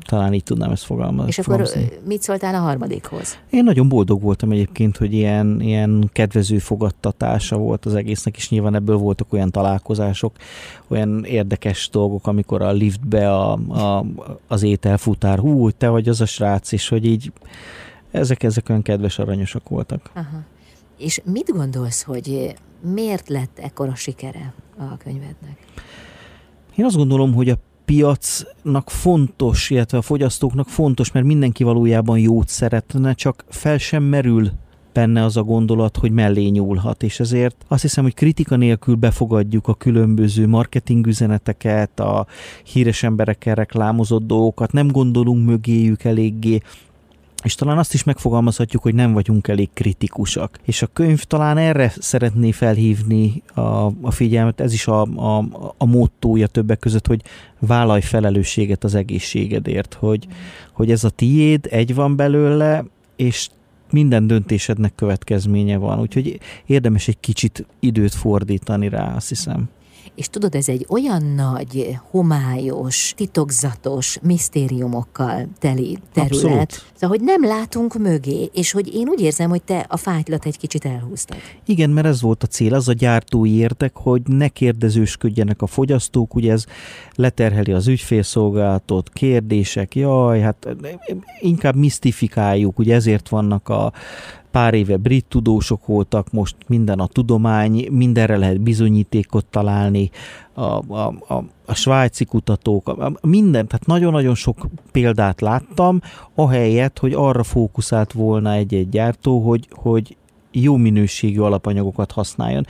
[0.07, 1.29] Talán így tudnám ezt fogalmazni.
[1.29, 1.69] És akkor
[2.05, 3.39] mit szóltál a harmadikhoz?
[3.51, 8.75] Én nagyon boldog voltam egyébként, hogy ilyen, ilyen kedvező fogadtatása volt az egésznek, és nyilván
[8.75, 10.37] ebből voltak olyan találkozások,
[10.89, 14.05] olyan érdekes dolgok, amikor a liftbe a, a,
[14.47, 17.33] az ételfutár, hú, te vagy az a srác, és hogy így
[18.11, 20.11] ezek, ezek olyan kedves, aranyosak voltak.
[20.15, 20.45] Aha.
[20.99, 22.55] És mit gondolsz, hogy
[22.93, 25.59] miért lett ekkora sikere a könyvednek?
[26.77, 32.49] Én azt gondolom, hogy a piacnak fontos, illetve a fogyasztóknak fontos, mert mindenki valójában jót
[32.49, 34.51] szeretne, csak fel sem merül
[34.93, 39.69] benne az a gondolat, hogy mellé nyúlhat, és ezért azt hiszem, hogy kritika nélkül befogadjuk
[39.69, 42.27] a különböző marketing üzeneteket, a
[42.65, 46.61] híres emberekkel reklámozott dolgokat, nem gondolunk mögéjük eléggé,
[47.45, 50.59] és talán azt is megfogalmazhatjuk, hogy nem vagyunk elég kritikusak.
[50.65, 53.61] És a könyv talán erre szeretné felhívni a,
[54.01, 55.45] a figyelmet, ez is a, a,
[55.77, 57.23] a mottója többek között, hogy
[57.59, 60.27] vállalj felelősséget az egészségedért, hogy,
[60.73, 62.85] hogy ez a tiéd, egy van belőle,
[63.17, 63.49] és
[63.91, 69.69] minden döntésednek következménye van, úgyhogy érdemes egy kicsit időt fordítani rá, azt hiszem.
[70.15, 76.85] És tudod, ez egy olyan nagy, homályos, titokzatos, misztériumokkal teli terület, Abszolút.
[76.95, 80.59] szóval, hogy nem látunk mögé, és hogy én úgy érzem, hogy te a fájtlat egy
[80.59, 81.37] kicsit elhúztad.
[81.65, 86.35] Igen, mert ez volt a cél, az a gyártói érdek, hogy ne kérdezősködjenek a fogyasztók,
[86.35, 86.65] ugye ez
[87.15, 90.69] leterheli az ügyfélszolgálatot, kérdések, jaj, hát
[91.41, 93.93] inkább misztifikáljuk, ugye ezért vannak a
[94.57, 100.11] pár éve brit tudósok voltak, most minden a tudomány, mindenre lehet bizonyítékot találni,
[100.53, 106.01] a, a, a, a svájci kutatók, a, a minden, tehát nagyon-nagyon sok példát láttam,
[106.35, 110.17] ahelyett, hogy arra fókuszált volna egy-egy gyártó, hogy, hogy
[110.51, 112.67] jó minőségű alapanyagokat használjon.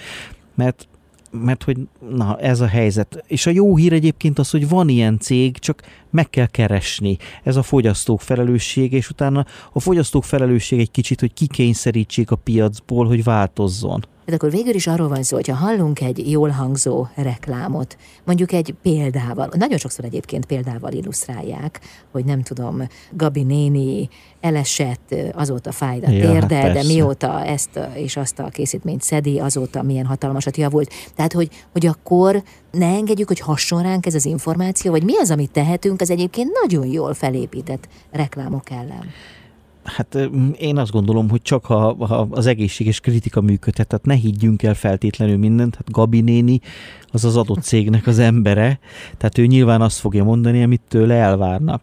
[0.54, 0.88] Mert
[1.30, 1.76] mert hogy
[2.10, 3.24] na, ez a helyzet.
[3.26, 5.82] És a jó hír egyébként az, hogy van ilyen cég, csak
[6.16, 7.16] meg kell keresni.
[7.42, 13.06] Ez a fogyasztók felelőssége, és utána a fogyasztók felelősség egy kicsit, hogy kikényszerítsék a piacból,
[13.06, 14.04] hogy változzon.
[14.26, 18.74] Hát akkor végül is arról van szó, hogyha hallunk egy jól hangzó reklámot, mondjuk egy
[18.82, 21.80] példával, nagyon sokszor egyébként példával illusztrálják,
[22.12, 24.08] hogy nem tudom, Gabi néni
[24.40, 29.82] elesett, azóta fáj a térde, ja, de mióta ezt és azt a készítményt szedi, azóta
[29.82, 30.92] milyen hatalmasat javult.
[31.14, 32.42] Tehát, hogy, hogy akkor
[32.76, 36.50] ne engedjük, hogy hasson ránk ez az információ, vagy mi az, amit tehetünk az egyébként
[36.62, 39.04] nagyon jól felépített reklámok ellen?
[39.86, 40.18] Hát
[40.58, 44.74] én azt gondolom, hogy csak ha, ha az egészséges kritika működhet, tehát ne higgyünk el
[44.74, 45.74] feltétlenül mindent.
[45.74, 46.60] Hát Gabi néni
[47.12, 48.78] az az adott cégnek az embere,
[49.16, 51.82] tehát ő nyilván azt fogja mondani, amit tőle elvárnak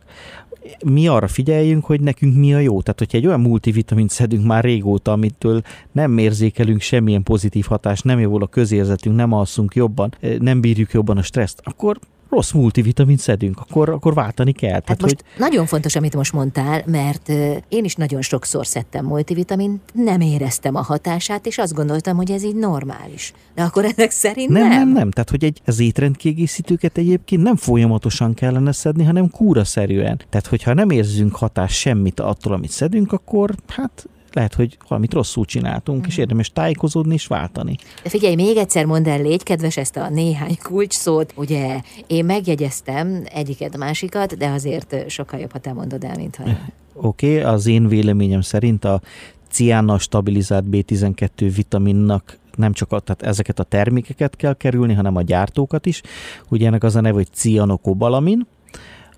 [0.86, 2.82] mi arra figyeljünk, hogy nekünk mi a jó.
[2.82, 5.62] Tehát, hogyha egy olyan multivitamint szedünk már régóta, amitől
[5.92, 11.18] nem érzékelünk semmilyen pozitív hatást, nem javul a közérzetünk, nem alszunk jobban, nem bírjuk jobban
[11.18, 12.00] a stresszt, akkor
[12.34, 14.72] rossz multivitamin szedünk, akkor, akkor váltani kell.
[14.72, 15.40] Hát Tehát, most hogy...
[15.40, 17.30] nagyon fontos, amit most mondtál, mert
[17.70, 22.44] én is nagyon sokszor szedtem multivitamin, nem éreztem a hatását, és azt gondoltam, hogy ez
[22.44, 23.34] így normális.
[23.56, 24.68] De akkor ezek szerint nem?
[24.68, 25.12] Nem, nem, nem.
[25.12, 30.22] Tehát, hogy egy, az étrendkiegészítőket egyébként nem folyamatosan kellene szedni, hanem kúraszerűen.
[30.30, 35.46] Tehát, hogyha nem érzünk hatást semmit attól, amit szedünk, akkor hát lehet, hogy valamit rosszul
[35.46, 36.06] csináltunk, mm.
[36.08, 36.22] és mhm.
[36.22, 37.76] érdemes tájékozódni és váltani.
[38.04, 41.34] De figyelj, még egyszer mondd el, légy kedves ezt a néhány kulcs szót.
[41.36, 46.44] Ugye én megjegyeztem egyiket, másikat, de azért sokkal jobb, ha te mondod el, mint ha
[46.96, 49.02] Oké, okay, az én véleményem szerint a
[49.50, 55.22] ciánnal stabilizált B12 vitaminnak nem csak a, tehát ezeket a termékeket kell kerülni, hanem a
[55.22, 56.02] gyártókat is.
[56.50, 58.48] Ugye ennek az a neve, hogy cianokobalamin,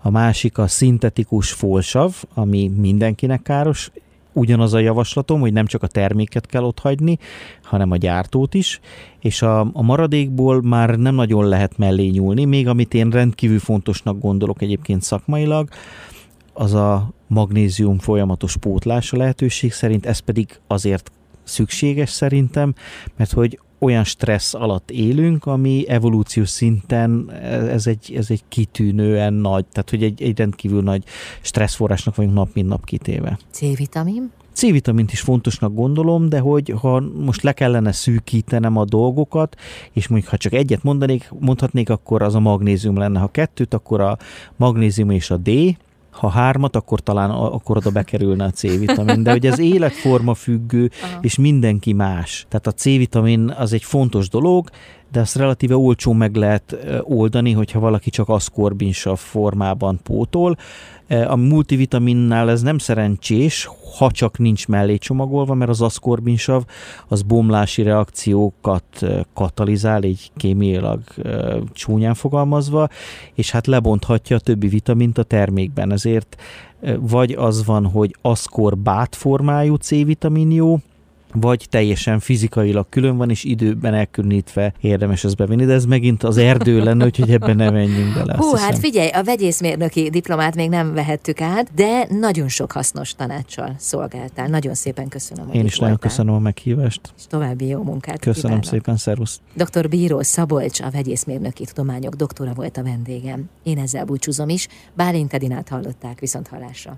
[0.02, 3.92] a másik a szintetikus folsav, ami mindenkinek káros,
[4.36, 7.18] ugyanaz a javaslatom, hogy nem csak a terméket kell ott hagyni,
[7.64, 8.80] hanem a gyártót is,
[9.20, 14.20] és a, a maradékból már nem nagyon lehet mellé nyúlni, még amit én rendkívül fontosnak
[14.20, 15.70] gondolok egyébként szakmailag,
[16.54, 21.12] az a magnézium folyamatos pótlása lehetőség szerint, ez pedig azért
[21.44, 22.74] szükséges szerintem,
[23.16, 27.32] mert hogy olyan stressz alatt élünk, ami evolúciós szinten
[27.70, 31.04] ez egy, ez egy kitűnően nagy, tehát hogy egy, egy rendkívül nagy
[31.42, 33.40] stresszforrásnak vagyunk nap mint nap kitéve.
[33.52, 34.32] C-vitamin?
[34.54, 39.56] C-vitamint is fontosnak gondolom, de hogy ha most le kellene szűkítenem a dolgokat,
[39.92, 43.20] és mondjuk ha csak egyet mondanék, mondhatnék, akkor az a magnézium lenne.
[43.20, 44.18] Ha kettőt, akkor a
[44.56, 45.50] magnézium és a D,
[46.16, 51.18] ha hármat, akkor talán akkor oda bekerülne a C-vitamin, de hogy ez életforma függő, Aha.
[51.22, 52.46] és mindenki más.
[52.50, 54.70] Tehát a C-vitamin az egy fontos dolog,
[55.12, 60.58] de azt relatíve olcsó meg lehet oldani, hogyha valaki csak aszkorbinsav formában pótol.
[61.28, 66.64] A multivitaminnál ez nem szerencsés, ha csak nincs mellé csomagolva, mert az aszkorbinsav
[67.08, 68.86] az bomlási reakciókat
[69.34, 71.02] katalizál, így kémiailag
[71.72, 72.90] csúnyán fogalmazva,
[73.34, 75.92] és hát lebonthatja a többi vitamint a termékben.
[75.92, 76.42] Ezért
[77.00, 80.80] vagy az van, hogy aszkorbát formájú C-vitamin jó,
[81.40, 86.38] vagy teljesen fizikailag külön van, és időben elkülönítve érdemes ezt bevinni, de ez megint az
[86.38, 88.36] erdő lenne, úgyhogy ebben nem menjünk bele.
[88.38, 93.76] Hú, hát figyelj, a vegyészmérnöki diplomát még nem vehettük át, de nagyon sok hasznos tanácssal
[93.78, 94.48] szolgáltál.
[94.48, 97.14] Nagyon szépen köszönöm, Én is nagyon köszönöm a meghívást.
[97.18, 98.66] És további jó munkát Köszönöm kívánok.
[98.66, 99.40] szépen, szervusz.
[99.54, 99.90] Dr.
[99.90, 103.50] Bíró Szabolcs, a vegyészmérnöki tudományok doktora volt a vendégem.
[103.64, 104.68] Én ezzel búcsúzom is.
[104.94, 106.98] Bálint Edinát hallották viszont hallásra.